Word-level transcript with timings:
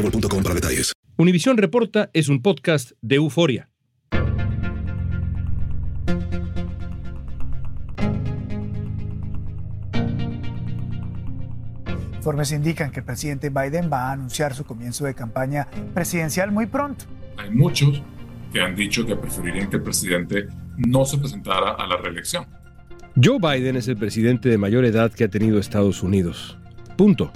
boostmobile.com 0.00 0.42
para 0.42 0.54
detalles. 0.54 0.92
Univisión 1.16 1.56
Reporta 1.56 2.10
es 2.12 2.28
un 2.28 2.40
podcast 2.40 2.92
de 3.02 3.16
euforia. 3.16 3.68
Informes 12.16 12.52
indican 12.52 12.90
que 12.90 13.00
el 13.00 13.06
presidente 13.06 13.48
Biden 13.48 13.90
va 13.90 14.08
a 14.08 14.12
anunciar 14.12 14.54
su 14.54 14.64
comienzo 14.64 15.06
de 15.06 15.14
campaña 15.14 15.68
presidencial 15.94 16.52
muy 16.52 16.66
pronto. 16.66 17.06
Hay 17.38 17.50
muchos 17.50 18.02
que 18.52 18.60
han 18.60 18.76
dicho 18.76 19.06
que 19.06 19.16
preferirían 19.16 19.70
que 19.70 19.76
el 19.76 19.82
presidente 19.82 20.46
no 20.76 21.06
se 21.06 21.16
presentara 21.16 21.72
a 21.72 21.86
la 21.86 21.96
reelección. 21.96 22.46
Joe 23.22 23.38
Biden 23.38 23.76
es 23.76 23.88
el 23.88 23.96
presidente 23.96 24.50
de 24.50 24.58
mayor 24.58 24.84
edad 24.84 25.12
que 25.12 25.24
ha 25.24 25.28
tenido 25.28 25.58
Estados 25.58 26.02
Unidos. 26.02 26.58
Punto. 26.96 27.32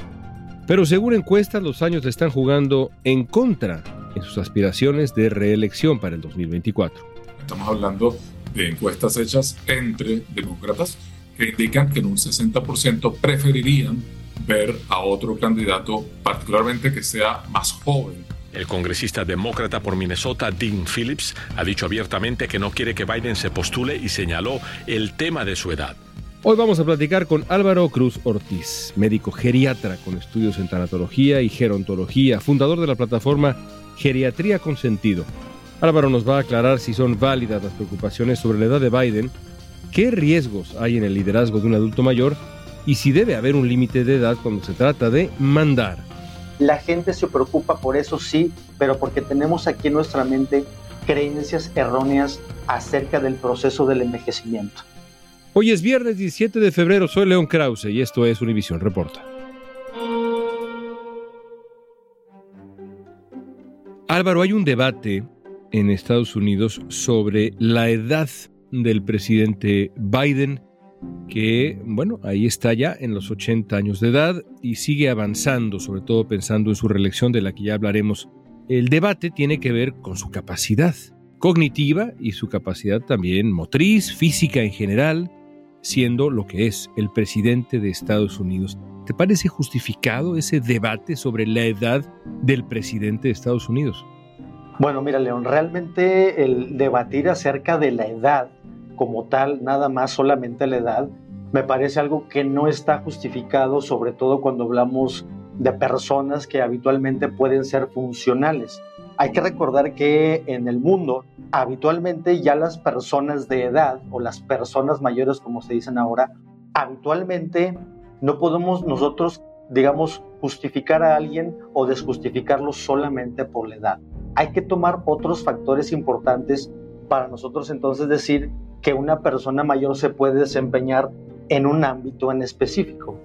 Pero 0.66 0.86
según 0.86 1.14
encuestas, 1.14 1.62
los 1.62 1.82
años 1.82 2.04
le 2.04 2.10
están 2.10 2.30
jugando 2.30 2.90
en 3.04 3.24
contra 3.24 3.84
en 4.16 4.22
sus 4.22 4.38
aspiraciones 4.38 5.14
de 5.14 5.28
reelección 5.28 6.00
para 6.00 6.14
el 6.14 6.22
2024. 6.22 7.04
Estamos 7.40 7.68
hablando 7.68 8.16
de 8.54 8.70
encuestas 8.70 9.16
hechas 9.18 9.58
entre 9.66 10.22
demócratas 10.34 10.96
que 11.36 11.50
indican 11.50 11.90
que 11.90 11.98
en 11.98 12.06
un 12.06 12.16
60% 12.16 13.16
preferirían 13.20 14.02
ver 14.46 14.74
a 14.88 15.00
otro 15.00 15.38
candidato, 15.38 16.04
particularmente 16.22 16.92
que 16.92 17.02
sea 17.02 17.42
más 17.50 17.72
joven. 17.72 18.24
El 18.54 18.66
congresista 18.66 19.24
demócrata 19.24 19.80
por 19.80 19.96
Minnesota, 19.96 20.50
Dean 20.50 20.84
Phillips, 20.86 21.34
ha 21.56 21.64
dicho 21.64 21.86
abiertamente 21.86 22.46
que 22.46 22.58
no 22.58 22.70
quiere 22.70 22.94
que 22.94 23.04
Biden 23.04 23.36
se 23.36 23.50
postule 23.50 23.96
y 23.96 24.08
señaló 24.08 24.60
el 24.86 25.14
tema 25.14 25.44
de 25.44 25.56
su 25.56 25.72
edad. 25.72 25.96
Hoy 26.46 26.58
vamos 26.58 26.78
a 26.78 26.84
platicar 26.84 27.26
con 27.26 27.42
Álvaro 27.48 27.88
Cruz 27.88 28.20
Ortiz, 28.22 28.92
médico 28.96 29.32
geriatra 29.32 29.96
con 30.04 30.18
estudios 30.18 30.58
en 30.58 30.68
tanatología 30.68 31.40
y 31.40 31.48
gerontología, 31.48 32.38
fundador 32.38 32.78
de 32.82 32.86
la 32.86 32.96
plataforma 32.96 33.56
Geriatría 33.96 34.58
con 34.58 34.76
Sentido. 34.76 35.24
Álvaro 35.80 36.10
nos 36.10 36.28
va 36.28 36.36
a 36.36 36.40
aclarar 36.40 36.80
si 36.80 36.92
son 36.92 37.18
válidas 37.18 37.64
las 37.64 37.72
preocupaciones 37.72 38.40
sobre 38.40 38.58
la 38.58 38.66
edad 38.66 38.80
de 38.82 38.90
Biden, 38.90 39.30
qué 39.90 40.10
riesgos 40.10 40.76
hay 40.78 40.98
en 40.98 41.04
el 41.04 41.14
liderazgo 41.14 41.60
de 41.60 41.66
un 41.66 41.76
adulto 41.76 42.02
mayor 42.02 42.36
y 42.84 42.96
si 42.96 43.10
debe 43.10 43.36
haber 43.36 43.56
un 43.56 43.66
límite 43.66 44.04
de 44.04 44.16
edad 44.16 44.36
cuando 44.42 44.62
se 44.62 44.74
trata 44.74 45.08
de 45.08 45.30
mandar. 45.38 45.96
La 46.58 46.76
gente 46.76 47.14
se 47.14 47.26
preocupa 47.26 47.78
por 47.78 47.96
eso, 47.96 48.18
sí, 48.18 48.52
pero 48.76 48.98
porque 48.98 49.22
tenemos 49.22 49.66
aquí 49.66 49.88
en 49.88 49.94
nuestra 49.94 50.24
mente 50.24 50.66
creencias 51.06 51.72
erróneas 51.74 52.38
acerca 52.66 53.18
del 53.18 53.36
proceso 53.36 53.86
del 53.86 54.02
envejecimiento. 54.02 54.82
Hoy 55.56 55.70
es 55.70 55.82
viernes 55.82 56.18
17 56.18 56.58
de 56.58 56.72
febrero, 56.72 57.06
soy 57.06 57.26
León 57.26 57.46
Krause 57.46 57.84
y 57.84 58.00
esto 58.00 58.26
es 58.26 58.42
Univisión 58.42 58.80
Reporta. 58.80 59.24
Álvaro, 64.08 64.42
hay 64.42 64.52
un 64.52 64.64
debate 64.64 65.22
en 65.70 65.90
Estados 65.90 66.34
Unidos 66.34 66.82
sobre 66.88 67.52
la 67.60 67.88
edad 67.88 68.28
del 68.72 69.04
presidente 69.04 69.92
Biden, 69.96 70.60
que, 71.28 71.78
bueno, 71.84 72.18
ahí 72.24 72.46
está 72.46 72.74
ya 72.74 72.92
en 72.98 73.14
los 73.14 73.30
80 73.30 73.76
años 73.76 74.00
de 74.00 74.08
edad 74.08 74.42
y 74.60 74.74
sigue 74.74 75.08
avanzando, 75.08 75.78
sobre 75.78 76.00
todo 76.00 76.26
pensando 76.26 76.70
en 76.70 76.76
su 76.76 76.88
reelección, 76.88 77.30
de 77.30 77.42
la 77.42 77.52
que 77.52 77.62
ya 77.62 77.74
hablaremos. 77.74 78.28
El 78.68 78.88
debate 78.88 79.30
tiene 79.30 79.60
que 79.60 79.70
ver 79.70 79.92
con 80.02 80.16
su 80.16 80.32
capacidad 80.32 80.96
cognitiva 81.38 82.12
y 82.18 82.32
su 82.32 82.48
capacidad 82.48 83.00
también 83.02 83.52
motriz, 83.52 84.12
física 84.12 84.60
en 84.60 84.72
general, 84.72 85.30
siendo 85.84 86.30
lo 86.30 86.46
que 86.46 86.66
es 86.66 86.90
el 86.96 87.10
presidente 87.10 87.78
de 87.78 87.90
Estados 87.90 88.40
Unidos. 88.40 88.78
¿Te 89.04 89.12
parece 89.12 89.48
justificado 89.48 90.36
ese 90.36 90.60
debate 90.60 91.14
sobre 91.14 91.46
la 91.46 91.64
edad 91.64 92.02
del 92.40 92.64
presidente 92.64 93.28
de 93.28 93.32
Estados 93.32 93.68
Unidos? 93.68 94.04
Bueno, 94.78 95.02
mira, 95.02 95.18
León, 95.18 95.44
realmente 95.44 96.42
el 96.42 96.78
debatir 96.78 97.28
acerca 97.28 97.76
de 97.76 97.92
la 97.92 98.06
edad 98.06 98.48
como 98.96 99.24
tal, 99.24 99.62
nada 99.62 99.90
más 99.90 100.10
solamente 100.10 100.66
la 100.66 100.78
edad, 100.78 101.08
me 101.52 101.62
parece 101.62 102.00
algo 102.00 102.28
que 102.28 102.44
no 102.44 102.66
está 102.66 102.98
justificado, 102.98 103.82
sobre 103.82 104.12
todo 104.12 104.40
cuando 104.40 104.64
hablamos 104.64 105.26
de 105.58 105.72
personas 105.72 106.46
que 106.46 106.62
habitualmente 106.62 107.28
pueden 107.28 107.64
ser 107.64 107.88
funcionales. 107.88 108.82
Hay 109.16 109.30
que 109.32 109.40
recordar 109.40 109.94
que 109.94 110.42
en 110.46 110.66
el 110.66 110.80
mundo 110.80 111.24
habitualmente 111.52 112.40
ya 112.40 112.56
las 112.56 112.78
personas 112.78 113.48
de 113.48 113.64
edad 113.64 114.02
o 114.10 114.18
las 114.20 114.40
personas 114.40 115.00
mayores 115.00 115.40
como 115.40 115.62
se 115.62 115.74
dicen 115.74 115.98
ahora, 115.98 116.32
habitualmente 116.74 117.78
no 118.20 118.38
podemos 118.38 118.84
nosotros, 118.84 119.42
digamos, 119.70 120.22
justificar 120.40 121.02
a 121.02 121.16
alguien 121.16 121.56
o 121.74 121.86
desjustificarlo 121.86 122.72
solamente 122.72 123.44
por 123.44 123.68
la 123.68 123.76
edad. 123.76 123.98
Hay 124.34 124.50
que 124.50 124.62
tomar 124.62 125.02
otros 125.04 125.44
factores 125.44 125.92
importantes 125.92 126.72
para 127.08 127.28
nosotros 127.28 127.70
entonces 127.70 128.08
decir 128.08 128.50
que 128.82 128.94
una 128.94 129.20
persona 129.20 129.62
mayor 129.62 129.96
se 129.96 130.10
puede 130.10 130.40
desempeñar 130.40 131.10
en 131.48 131.66
un 131.66 131.84
ámbito 131.84 132.32
en 132.32 132.42
específico. 132.42 133.18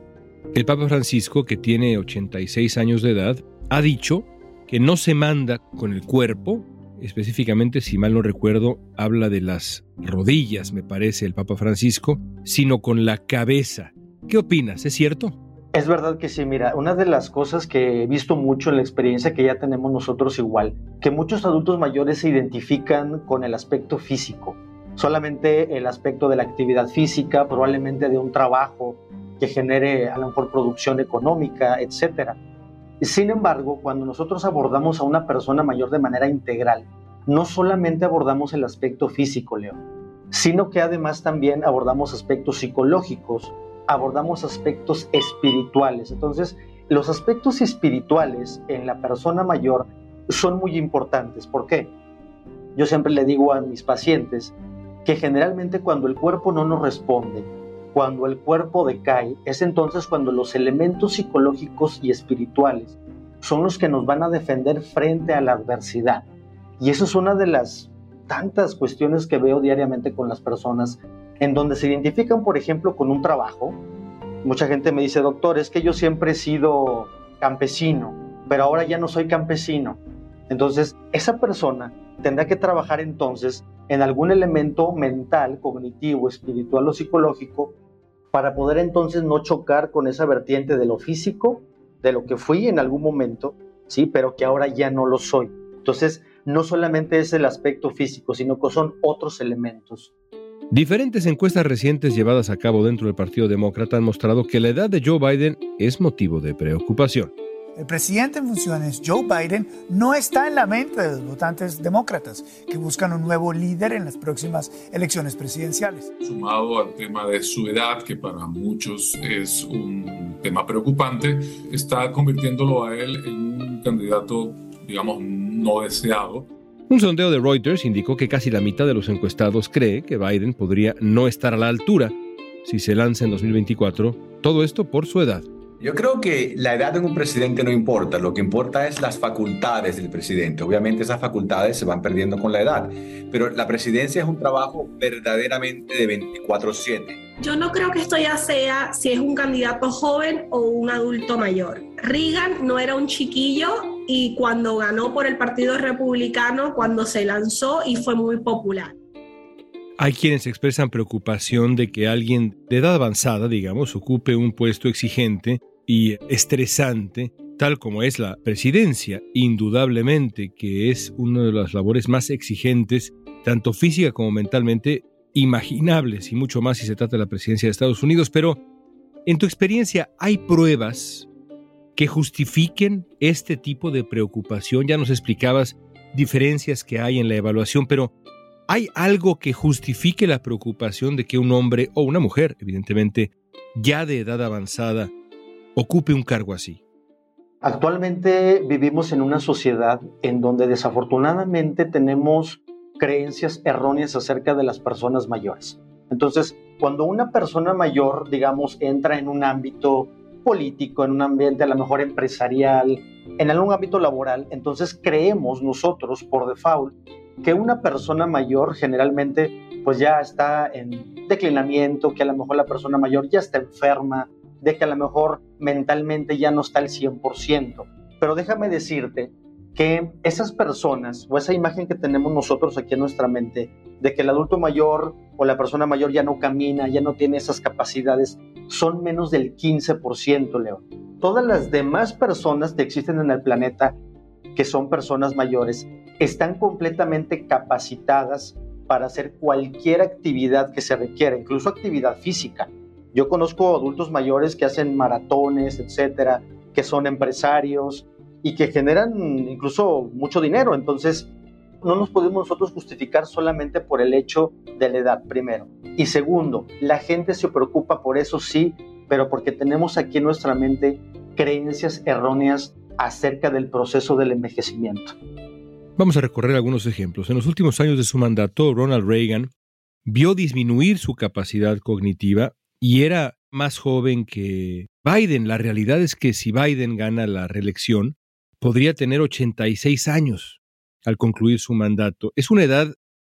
El 0.54 0.66
Papa 0.66 0.88
Francisco, 0.88 1.46
que 1.46 1.58
tiene 1.58 1.98
86 1.98 2.78
años 2.78 3.02
de 3.02 3.12
edad, 3.12 3.38
ha 3.70 3.82
dicho 3.82 4.24
que 4.70 4.80
no 4.80 4.98
se 4.98 5.16
manda 5.16 5.58
con 5.58 5.94
el 5.94 6.04
cuerpo, 6.04 6.64
específicamente, 7.02 7.82
si 7.82 7.98
mal 7.98 8.14
no 8.14 8.22
recuerdo, 8.22 8.78
habla 8.96 9.28
de 9.28 9.42
las 9.42 9.84
rodillas, 9.98 10.74
me 10.74 10.84
parece, 10.84 11.26
el 11.26 11.34
Papa 11.34 11.56
Francisco, 11.56 12.20
sino 12.44 12.80
con 12.80 13.04
la 13.04 13.18
cabeza. 13.18 13.94
¿Qué 14.28 14.38
opinas? 14.38 14.86
¿Es 14.86 14.94
cierto? 14.94 15.34
Es 15.74 15.88
verdad 15.88 16.20
que 16.20 16.30
sí, 16.30 16.46
mira, 16.46 16.76
una 16.76 16.94
de 16.94 17.08
las 17.08 17.32
cosas 17.32 17.66
que 17.66 18.04
he 18.04 18.06
visto 18.06 18.36
mucho 18.36 18.70
en 18.70 18.76
la 18.76 18.84
experiencia 18.84 19.34
que 19.34 19.44
ya 19.44 19.56
tenemos 19.56 19.92
nosotros 19.92 20.38
igual, 20.38 20.76
que 21.02 21.10
muchos 21.10 21.46
adultos 21.46 21.80
mayores 21.80 22.20
se 22.20 22.30
identifican 22.30 23.22
con 23.22 23.44
el 23.44 23.56
aspecto 23.56 23.98
físico, 23.98 24.56
solamente 24.94 25.78
el 25.78 25.88
aspecto 25.88 26.30
de 26.30 26.36
la 26.36 26.44
actividad 26.44 26.90
física, 26.90 27.48
probablemente 27.48 28.08
de 28.08 28.20
un 28.20 28.32
trabajo 28.32 28.96
que 29.40 29.48
genere 29.48 30.10
a 30.10 30.20
lo 30.20 30.28
mejor 30.28 30.52
producción 30.52 31.00
económica, 31.00 31.82
etcétera 31.82 32.38
sin 33.06 33.30
embargo, 33.30 33.80
cuando 33.82 34.06
nosotros 34.06 34.44
abordamos 34.46 35.00
a 35.00 35.04
una 35.04 35.26
persona 35.26 35.64
mayor 35.64 35.90
de 35.90 36.00
manera 36.00 36.28
integral, 36.28 36.86
no 37.28 37.46
solamente 37.46 38.06
abordamos 38.06 38.54
el 38.54 38.64
aspecto 38.64 39.08
físico, 39.08 39.58
Leo, 39.58 39.76
sino 40.30 40.70
que 40.70 40.82
además 40.82 41.24
también 41.24 41.64
abordamos 41.64 42.14
aspectos 42.14 42.58
psicológicos, 42.58 43.54
abordamos 43.88 44.44
aspectos 44.44 45.10
espirituales. 45.14 46.12
Entonces, 46.12 46.58
los 46.90 47.10
aspectos 47.10 47.62
espirituales 47.62 48.62
en 48.68 48.86
la 48.86 49.00
persona 49.00 49.44
mayor 49.44 49.86
son 50.30 50.60
muy 50.60 50.78
importantes. 50.78 51.48
¿Por 51.48 51.68
qué? 51.68 51.88
Yo 52.76 52.86
siempre 52.86 53.14
le 53.14 53.26
digo 53.26 53.54
a 53.54 53.62
mis 53.62 53.84
pacientes 53.84 54.54
que 55.06 55.16
generalmente 55.16 55.82
cuando 55.82 56.08
el 56.08 56.16
cuerpo 56.16 56.52
no 56.52 56.66
nos 56.66 56.82
responde, 56.82 57.44
cuando 57.94 58.26
el 58.26 58.38
cuerpo 58.38 58.86
decae, 58.86 59.36
es 59.46 59.62
entonces 59.62 60.08
cuando 60.08 60.32
los 60.32 60.56
elementos 60.56 61.14
psicológicos 61.14 62.00
y 62.04 62.12
espirituales 62.12 63.00
son 63.40 63.64
los 63.64 63.78
que 63.78 63.90
nos 63.90 64.06
van 64.06 64.24
a 64.24 64.30
defender 64.30 64.82
frente 64.82 65.34
a 65.34 65.42
la 65.42 65.54
adversidad. 65.54 66.24
Y 66.80 66.90
eso 66.90 67.06
es 67.06 67.16
una 67.16 67.36
de 67.36 67.48
las 67.48 67.90
tantas 68.28 68.76
cuestiones 68.76 69.28
que 69.28 69.38
veo 69.38 69.60
diariamente 69.60 70.14
con 70.14 70.30
las 70.30 70.40
personas, 70.40 71.00
en 71.40 71.54
donde 71.54 71.76
se 71.76 71.88
identifican, 71.88 72.44
por 72.44 72.58
ejemplo, 72.58 72.96
con 72.96 73.10
un 73.10 73.22
trabajo. 73.22 73.74
Mucha 74.46 74.68
gente 74.68 74.92
me 74.92 75.02
dice, 75.02 75.22
doctor, 75.22 75.58
es 75.58 75.70
que 75.70 75.82
yo 75.82 75.94
siempre 75.94 76.32
he 76.32 76.36
sido 76.36 77.08
campesino, 77.40 78.14
pero 78.48 78.64
ahora 78.64 78.86
ya 78.86 78.98
no 78.98 79.08
soy 79.08 79.28
campesino. 79.28 79.98
Entonces, 80.50 80.98
esa 81.12 81.40
persona 81.40 81.94
tendrá 82.22 82.48
que 82.48 82.56
trabajar 82.56 83.00
entonces 83.00 83.64
en 83.88 84.02
algún 84.02 84.32
elemento 84.32 84.92
mental, 84.92 85.60
cognitivo, 85.60 86.28
espiritual 86.28 86.88
o 86.88 86.94
psicológico 86.94 87.74
para 88.32 88.54
poder 88.54 88.78
entonces 88.78 89.24
no 89.24 89.42
chocar 89.42 89.92
con 89.92 90.08
esa 90.08 90.26
vertiente 90.26 90.78
de 90.78 90.86
lo 90.86 91.00
físico, 91.00 91.62
de 92.02 92.12
lo 92.12 92.26
que 92.26 92.38
fui 92.38 92.68
en 92.68 92.80
algún 92.80 93.02
momento, 93.02 93.56
sí, 93.88 94.06
pero 94.06 94.36
que 94.36 94.46
ahora 94.46 94.68
ya 94.68 94.92
no 94.92 95.06
lo 95.06 95.18
soy. 95.18 95.50
Entonces, 95.78 96.24
no 96.46 96.64
solamente 96.64 97.20
es 97.20 97.34
el 97.34 97.46
aspecto 97.46 97.90
físico, 97.90 98.34
sino 98.34 98.60
que 98.60 98.70
son 98.70 98.96
otros 99.02 99.42
elementos. 99.42 100.14
Diferentes 100.72 101.26
encuestas 101.26 101.66
recientes 101.66 102.16
llevadas 102.16 102.52
a 102.52 102.58
cabo 102.58 102.86
dentro 102.86 103.08
del 103.08 103.16
Partido 103.16 103.48
Demócrata 103.48 103.98
han 103.98 104.04
mostrado 104.04 104.46
que 104.46 104.60
la 104.60 104.70
edad 104.70 104.90
de 104.90 105.02
Joe 105.04 105.18
Biden 105.18 105.58
es 105.80 106.00
motivo 106.00 106.42
de 106.42 106.54
preocupación. 106.54 107.34
El 107.80 107.86
presidente 107.86 108.40
en 108.40 108.48
funciones, 108.48 109.02
Joe 109.06 109.24
Biden, 109.24 109.66
no 109.90 110.14
está 110.14 110.50
en 110.50 110.56
la 110.56 110.68
mente 110.68 111.02
de 111.02 111.12
los 111.12 111.24
votantes 111.24 111.82
demócratas 111.82 112.44
que 112.70 112.78
buscan 112.78 113.14
un 113.14 113.22
nuevo 113.22 113.54
líder 113.54 113.94
en 113.94 114.04
las 114.04 114.18
próximas 114.18 114.70
elecciones 114.92 115.38
presidenciales. 115.38 116.12
Sumado 116.20 116.78
al 116.78 116.94
tema 116.96 117.26
de 117.26 117.42
su 117.42 117.68
edad, 117.68 118.04
que 118.04 118.18
para 118.18 118.46
muchos 118.48 119.18
es 119.24 119.64
un 119.64 120.40
tema 120.44 120.66
preocupante, 120.66 121.40
está 121.72 122.12
convirtiéndolo 122.12 122.84
a 122.84 122.94
él 122.98 123.16
en 123.26 123.62
un 123.62 123.82
candidato, 123.82 124.54
digamos, 124.86 125.22
no 125.22 125.80
deseado. 125.80 126.46
Un 126.90 127.00
sondeo 127.00 127.32
de 127.32 127.40
Reuters 127.40 127.86
indicó 127.86 128.18
que 128.18 128.28
casi 128.28 128.52
la 128.52 128.60
mitad 128.60 128.88
de 128.88 128.94
los 128.94 129.08
encuestados 129.08 129.70
cree 129.70 130.02
que 130.02 130.18
Biden 130.18 130.54
podría 130.54 130.96
no 131.00 131.30
estar 131.30 131.54
a 131.54 131.58
la 131.58 131.70
altura 131.70 132.12
si 132.66 132.80
se 132.80 132.94
lanza 132.94 133.24
en 133.24 133.32
2024, 133.32 134.18
todo 134.42 134.66
esto 134.66 134.84
por 134.84 135.06
su 135.06 135.22
edad. 135.22 135.44
Yo 135.82 135.96
creo 135.96 136.20
que 136.20 136.56
la 136.58 136.76
edad 136.76 136.92
de 136.92 137.00
un 137.00 137.16
presidente 137.16 137.64
no 137.64 137.72
importa, 137.72 138.20
lo 138.20 138.34
que 138.34 138.42
importa 138.42 138.86
es 138.86 139.00
las 139.00 139.18
facultades 139.18 139.96
del 139.96 140.10
presidente. 140.10 140.62
Obviamente 140.62 141.04
esas 141.04 141.22
facultades 141.22 141.78
se 141.78 141.86
van 141.86 142.02
perdiendo 142.02 142.38
con 142.38 142.52
la 142.52 142.62
edad, 142.62 142.90
pero 143.32 143.50
la 143.50 143.66
presidencia 143.66 144.22
es 144.22 144.28
un 144.28 144.38
trabajo 144.38 144.90
verdaderamente 144.98 145.96
de 145.96 146.06
24/7. 146.06 147.40
Yo 147.42 147.56
no 147.56 147.72
creo 147.72 147.92
que 147.92 148.02
esto 148.02 148.18
ya 148.18 148.36
sea 148.36 148.92
si 148.94 149.14
es 149.14 149.20
un 149.20 149.36
candidato 149.36 149.90
joven 149.90 150.48
o 150.50 150.60
un 150.60 150.90
adulto 150.90 151.38
mayor. 151.38 151.82
Reagan 151.96 152.68
no 152.68 152.78
era 152.78 152.96
un 152.96 153.08
chiquillo 153.08 153.70
y 154.06 154.36
cuando 154.36 154.76
ganó 154.76 155.14
por 155.14 155.26
el 155.28 155.38
Partido 155.38 155.78
Republicano, 155.78 156.74
cuando 156.76 157.06
se 157.06 157.24
lanzó 157.24 157.84
y 157.86 157.96
fue 157.96 158.16
muy 158.16 158.42
popular. 158.42 158.99
Hay 160.02 160.14
quienes 160.14 160.48
expresan 160.48 160.90
preocupación 160.90 161.76
de 161.76 161.92
que 161.92 162.08
alguien 162.08 162.58
de 162.70 162.78
edad 162.78 162.96
avanzada, 162.96 163.50
digamos, 163.50 163.98
ocupe 163.98 164.34
un 164.34 164.54
puesto 164.54 164.88
exigente 164.88 165.60
y 165.86 166.16
estresante, 166.30 167.34
tal 167.58 167.80
como 167.80 168.02
es 168.02 168.18
la 168.18 168.38
presidencia, 168.38 169.22
indudablemente 169.34 170.54
que 170.56 170.90
es 170.90 171.14
una 171.18 171.44
de 171.44 171.52
las 171.52 171.74
labores 171.74 172.08
más 172.08 172.30
exigentes, 172.30 173.12
tanto 173.44 173.74
física 173.74 174.14
como 174.14 174.32
mentalmente, 174.32 175.04
imaginables, 175.34 176.32
y 176.32 176.36
mucho 176.36 176.62
más 176.62 176.78
si 176.78 176.86
se 176.86 176.96
trata 176.96 177.18
de 177.18 177.24
la 177.24 177.30
presidencia 177.30 177.68
de 177.68 177.72
Estados 177.72 178.02
Unidos, 178.02 178.30
pero 178.30 178.58
en 179.26 179.38
tu 179.38 179.46
experiencia, 179.46 180.12
¿hay 180.18 180.38
pruebas 180.38 181.28
que 181.98 182.08
justifiquen 182.08 183.06
este 183.20 183.58
tipo 183.58 183.92
de 183.92 184.06
preocupación? 184.06 184.88
Ya 184.88 184.98
nos 184.98 185.10
explicabas 185.10 185.76
diferencias 186.16 186.86
que 186.86 187.02
hay 187.02 187.20
en 187.20 187.28
la 187.28 187.36
evaluación, 187.36 187.86
pero 187.86 188.14
¿hay 188.70 188.88
algo 188.94 189.40
que 189.40 189.52
justifique 189.52 190.28
la 190.28 190.44
preocupación 190.44 191.16
de 191.16 191.26
que 191.26 191.40
un 191.40 191.52
hombre 191.52 191.90
o 191.96 192.04
una 192.04 192.20
mujer, 192.20 192.56
evidentemente, 192.60 193.32
ya 193.76 194.06
de 194.06 194.20
edad 194.20 194.44
avanzada, 194.44 195.10
ocupe 195.76 196.14
un 196.14 196.22
cargo 196.22 196.54
así? 196.54 196.84
Actualmente 197.62 198.64
vivimos 198.64 199.12
en 199.12 199.24
una 199.24 199.40
sociedad 199.40 200.00
en 200.22 200.40
donde 200.40 200.68
desafortunadamente 200.68 201.86
tenemos 201.86 202.62
creencias 203.00 203.60
erróneas 203.66 204.16
acerca 204.16 204.54
de 204.54 204.64
las 204.64 204.80
personas 204.80 205.28
mayores. 205.28 205.82
Entonces, 206.12 206.56
cuando 206.80 207.06
una 207.06 207.32
persona 207.32 207.74
mayor, 207.74 208.30
digamos, 208.30 208.78
entra 208.82 209.18
en 209.18 209.30
un 209.30 209.44
ámbito 209.44 210.10
político, 210.44 211.04
en 211.04 211.12
un 211.12 211.24
ambiente 211.24 211.64
a 211.64 211.68
lo 211.68 211.76
mejor 211.76 212.02
empresarial, 212.02 213.00
en 213.40 213.50
algún 213.50 213.74
ámbito 213.74 213.98
laboral, 213.98 214.46
entonces 214.52 215.00
creemos 215.02 215.64
nosotros 215.64 216.24
por 216.24 216.48
default 216.48 216.94
que 217.44 217.54
una 217.54 217.82
persona 217.82 218.28
mayor 218.28 218.76
generalmente 218.76 219.68
pues 219.84 219.98
ya 219.98 220.20
está 220.20 220.70
en 220.72 221.28
declinamiento, 221.28 222.14
que 222.14 222.24
a 222.24 222.26
lo 222.26 222.36
mejor 222.36 222.56
la 222.58 222.66
persona 222.66 222.98
mayor 222.98 223.30
ya 223.30 223.40
está 223.40 223.60
enferma, 223.60 224.30
de 224.62 224.78
que 224.78 224.84
a 224.84 224.88
lo 224.88 224.96
mejor 224.96 225.42
mentalmente 225.58 226.38
ya 226.38 226.52
no 226.52 226.62
está 226.62 226.80
al 226.80 226.90
100%. 226.90 227.86
Pero 228.20 228.36
déjame 228.36 228.68
decirte 228.70 229.32
que 229.74 230.12
esas 230.24 230.52
personas 230.52 231.28
o 231.30 231.38
esa 231.38 231.54
imagen 231.54 231.88
que 231.88 231.96
tenemos 231.96 232.34
nosotros 232.34 232.78
aquí 232.78 232.96
en 232.96 233.00
nuestra 233.00 233.28
mente 233.28 233.72
de 234.02 234.14
que 234.14 234.24
el 234.24 234.30
adulto 234.30 234.58
mayor 234.60 235.16
o 235.38 235.46
la 235.46 235.58
persona 235.58 235.86
mayor 235.86 236.12
ya 236.12 236.24
no 236.24 236.40
camina, 236.40 236.88
ya 236.88 237.02
no 237.02 237.14
tiene 237.14 237.38
esas 237.38 237.62
capacidades, 237.62 238.38
son 238.68 239.04
menos 239.04 239.32
del 239.32 239.56
15%, 239.56 240.62
León. 240.62 240.86
Todas 241.22 241.46
las 241.46 241.72
demás 241.72 242.14
personas 242.14 242.74
que 242.74 242.82
existen 242.82 243.20
en 243.20 243.32
el 243.32 243.42
planeta 243.42 243.96
que 244.56 244.66
son 244.66 244.90
personas 244.90 245.36
mayores 245.36 245.88
están 246.20 246.56
completamente 246.56 247.48
capacitadas 247.48 248.58
para 248.88 249.06
hacer 249.06 249.34
cualquier 249.34 250.02
actividad 250.02 250.74
que 250.74 250.82
se 250.82 250.96
requiera, 250.96 251.38
incluso 251.38 251.70
actividad 251.70 252.18
física. 252.18 252.68
Yo 253.14 253.30
conozco 253.30 253.76
adultos 253.76 254.12
mayores 254.12 254.56
que 254.56 254.66
hacen 254.66 254.96
maratones, 254.96 255.80
etcétera, 255.80 256.42
que 256.74 256.84
son 256.84 257.08
empresarios 257.08 258.08
y 258.44 258.56
que 258.56 258.68
generan 258.68 259.18
incluso 259.18 260.10
mucho 260.14 260.42
dinero. 260.42 260.76
Entonces, 260.76 261.28
no 261.84 261.96
nos 261.96 262.10
podemos 262.10 262.48
nosotros 262.48 262.72
justificar 262.72 263.26
solamente 263.26 263.80
por 263.80 264.02
el 264.02 264.14
hecho 264.14 264.52
de 264.78 264.90
la 264.90 264.98
edad, 264.98 265.24
primero. 265.24 265.68
Y 265.96 266.08
segundo, 266.08 266.68
la 266.82 266.98
gente 266.98 267.34
se 267.34 267.48
preocupa 267.48 268.04
por 268.04 268.18
eso, 268.18 268.40
sí, 268.40 268.74
pero 269.08 269.30
porque 269.30 269.52
tenemos 269.52 269.98
aquí 269.98 270.18
en 270.18 270.26
nuestra 270.26 270.56
mente 270.56 271.00
creencias 271.36 272.04
erróneas 272.06 272.76
acerca 272.98 273.50
del 273.50 273.70
proceso 273.70 274.16
del 274.18 274.34
envejecimiento. 274.34 275.14
Vamos 276.00 276.16
a 276.16 276.22
recorrer 276.22 276.56
algunos 276.56 276.86
ejemplos. 276.86 277.30
En 277.30 277.36
los 277.36 277.46
últimos 277.46 277.82
años 277.82 277.98
de 277.98 278.06
su 278.06 278.18
mandato, 278.18 278.74
Ronald 278.74 279.06
Reagan 279.06 279.50
vio 280.06 280.34
disminuir 280.34 280.98
su 280.98 281.14
capacidad 281.14 281.78
cognitiva 281.80 282.54
y 282.80 283.02
era 283.02 283.38
más 283.52 283.80
joven 283.80 284.24
que 284.24 284.88
Biden. 285.04 285.50
La 285.50 285.58
realidad 285.58 286.02
es 286.02 286.16
que 286.16 286.32
si 286.32 286.54
Biden 286.54 286.96
gana 286.96 287.28
la 287.28 287.50
reelección, 287.50 288.16
podría 288.62 288.94
tener 288.94 289.20
86 289.20 290.08
años 290.08 290.62
al 291.04 291.18
concluir 291.18 291.60
su 291.60 291.74
mandato. 291.74 292.32
Es 292.38 292.50
una 292.50 292.64
edad 292.64 292.94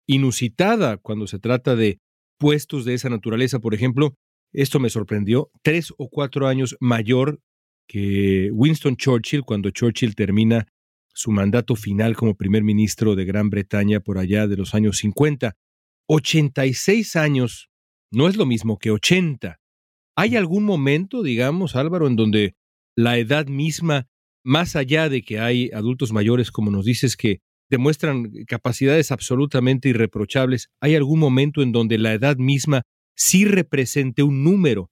inusitada 0.07 0.99
cuando 0.99 1.27
se 1.27 1.41
trata 1.41 1.75
de 1.75 1.99
puestos 2.39 2.85
de 2.85 2.95
esa 2.95 3.11
naturaleza. 3.11 3.59
Por 3.59 3.75
ejemplo, 3.75 4.15
esto 4.53 4.79
me 4.79 4.89
sorprendió, 4.89 5.51
tres 5.65 5.93
o 5.99 6.09
cuatro 6.09 6.47
años 6.47 6.77
mayor 6.79 7.41
que 7.89 8.51
Winston 8.53 8.95
Churchill 8.95 9.43
cuando 9.43 9.71
Churchill 9.71 10.15
termina 10.15 10.69
su 11.13 11.31
mandato 11.31 11.77
final 11.77 12.17
como 12.17 12.37
primer 12.37 12.63
ministro 12.63 13.15
de 13.15 13.25
Gran 13.25 13.51
Bretaña 13.51 14.01
por 14.01 14.19
allá 14.19 14.47
de 14.47 14.57
los 14.57 14.75
años 14.75 14.99
50. 14.99 15.57
86 16.09 17.17
años 17.17 17.71
no 18.11 18.29
es 18.29 18.37
lo 18.37 18.47
mismo 18.47 18.79
que 18.79 18.91
80. 18.91 19.59
¿Hay 20.17 20.37
algún 20.37 20.65
momento, 20.65 21.23
digamos, 21.23 21.77
Álvaro, 21.77 22.07
en 22.07 22.17
donde 22.17 22.55
la 22.97 23.17
edad 23.19 23.47
misma, 23.47 24.09
más 24.45 24.77
allá 24.77 25.09
de 25.09 25.23
que 25.23 25.41
hay 25.41 25.71
adultos 25.73 26.13
mayores, 26.13 26.51
como 26.51 26.71
nos 26.71 26.85
dices, 26.85 27.17
que 27.17 27.41
demuestran 27.71 28.31
capacidades 28.47 29.11
absolutamente 29.13 29.89
irreprochables, 29.89 30.69
¿hay 30.81 30.95
algún 30.95 31.19
momento 31.19 31.63
en 31.63 31.73
donde 31.73 31.97
la 31.97 32.13
edad 32.13 32.37
misma 32.37 32.83
sí 33.17 33.47
represente 33.47 34.23
un 34.23 34.45
número, 34.45 34.91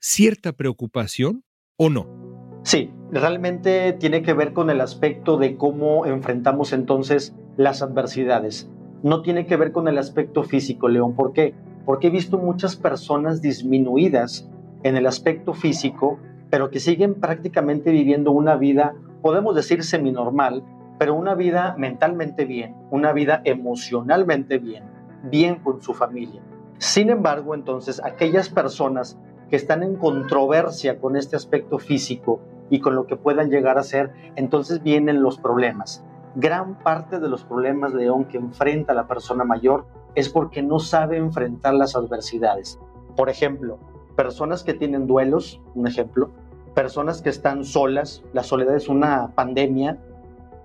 cierta 0.00 0.52
preocupación 0.52 1.44
o 1.76 1.88
no? 1.88 2.60
Sí, 2.64 2.90
realmente 3.10 3.92
tiene 3.94 4.22
que 4.22 4.34
ver 4.34 4.52
con 4.52 4.70
el 4.70 4.80
aspecto 4.80 5.36
de 5.36 5.56
cómo 5.56 6.06
enfrentamos 6.06 6.72
entonces 6.72 7.34
las 7.56 7.82
adversidades. 7.82 8.70
No 9.02 9.22
tiene 9.22 9.46
que 9.46 9.56
ver 9.56 9.72
con 9.72 9.88
el 9.88 9.98
aspecto 9.98 10.42
físico, 10.42 10.88
León. 10.88 11.14
¿Por 11.14 11.32
qué? 11.32 11.54
porque 11.86 12.08
he 12.08 12.10
visto 12.10 12.36
muchas 12.36 12.76
personas 12.76 13.40
disminuidas 13.40 14.50
en 14.82 14.96
el 14.96 15.06
aspecto 15.06 15.54
físico 15.54 16.18
pero 16.50 16.70
que 16.70 16.80
siguen 16.80 17.14
prácticamente 17.14 17.90
viviendo 17.90 18.30
una 18.30 18.54
vida, 18.54 18.94
podemos 19.20 19.56
decir 19.56 19.82
semi-normal, 19.82 20.62
pero 20.96 21.14
una 21.14 21.34
vida 21.34 21.74
mentalmente 21.76 22.44
bien, 22.44 22.76
una 22.90 23.12
vida 23.12 23.42
emocionalmente 23.44 24.58
bien, 24.58 24.84
bien 25.24 25.56
con 25.56 25.82
su 25.82 25.92
familia. 25.92 26.40
Sin 26.78 27.10
embargo, 27.10 27.54
entonces, 27.54 28.00
aquellas 28.04 28.48
personas 28.48 29.18
que 29.50 29.56
están 29.56 29.82
en 29.82 29.96
controversia 29.96 31.00
con 31.00 31.16
este 31.16 31.34
aspecto 31.34 31.80
físico 31.80 32.40
y 32.70 32.80
con 32.80 32.94
lo 32.94 33.06
que 33.06 33.16
puedan 33.16 33.50
llegar 33.50 33.78
a 33.78 33.82
ser, 33.82 34.12
entonces 34.36 34.82
vienen 34.82 35.22
los 35.22 35.38
problemas. 35.38 36.04
Gran 36.34 36.78
parte 36.80 37.18
de 37.18 37.28
los 37.28 37.44
problemas, 37.44 37.94
León, 37.94 38.26
que 38.26 38.36
enfrenta 38.36 38.92
la 38.92 39.06
persona 39.06 39.44
mayor 39.44 39.86
es 40.14 40.28
porque 40.28 40.62
no 40.62 40.78
sabe 40.78 41.16
enfrentar 41.16 41.74
las 41.74 41.96
adversidades. 41.96 42.78
Por 43.16 43.30
ejemplo, 43.30 43.78
personas 44.16 44.62
que 44.62 44.74
tienen 44.74 45.06
duelos, 45.06 45.60
un 45.74 45.86
ejemplo, 45.86 46.30
personas 46.74 47.22
que 47.22 47.30
están 47.30 47.64
solas, 47.64 48.22
la 48.34 48.42
soledad 48.42 48.76
es 48.76 48.88
una 48.88 49.28
pandemia. 49.34 49.98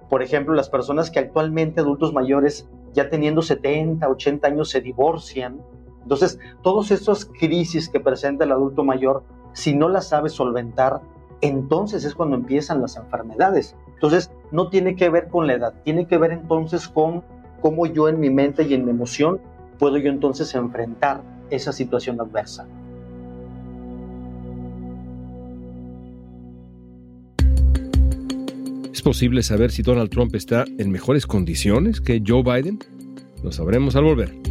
Por 0.10 0.22
ejemplo, 0.22 0.53
las 0.53 0.70
personas 0.70 1.10
que 1.10 1.20
actualmente 1.20 1.79
adultos 1.79 2.13
mayores, 2.13 2.70
ya 2.93 3.10
teniendo 3.10 3.41
70, 3.41 4.10
80 4.10 4.48
años, 4.48 4.70
se 4.70 4.81
divorcian. 4.81 5.62
Entonces, 6.01 6.38
todas 6.62 6.91
estas 6.91 7.25
crisis 7.25 7.88
que 7.88 8.01
presenta 8.01 8.43
el 8.43 8.51
adulto 8.51 8.84
mayor, 8.84 9.24
si 9.53 9.74
no 9.74 9.88
las 9.88 10.10
sabe 10.10 10.27
solventar, 10.29 11.01
entonces 11.42 12.04
es 12.06 12.16
cuando 12.16 12.36
empiezan 12.36 12.82
las 12.82 12.96
enfermedades. 12.98 13.76
Entonces, 13.94 14.32
no 14.52 14.70
tiene 14.70 14.96
que 14.96 15.10
ver 15.10 15.28
con 15.28 15.48
la 15.48 15.54
edad, 15.54 15.74
tiene 15.84 16.08
que 16.08 16.18
ver 16.18 16.32
entonces 16.32 16.88
con 16.88 17.24
cómo 17.62 17.86
yo 17.86 18.10
en 18.10 18.20
mi 18.20 18.30
mente 18.30 18.64
y 18.64 18.74
en 18.74 18.86
mi 18.86 18.92
emoción 18.92 19.40
puedo 19.78 19.98
yo 19.98 20.10
entonces 20.10 20.54
enfrentar 20.56 21.22
esa 21.50 21.72
situación 21.72 22.20
adversa. 22.20 22.68
¿Es 28.94 29.02
posible 29.02 29.42
saber 29.42 29.72
si 29.72 29.82
Donald 29.82 30.10
Trump 30.10 30.36
está 30.36 30.66
en 30.78 30.92
mejores 30.92 31.26
condiciones 31.26 32.02
que 32.02 32.22
Joe 32.26 32.44
Biden? 32.44 32.80
Lo 33.44 33.52
sabremos 33.52 33.96
al 33.96 34.04
volver. 34.04 34.50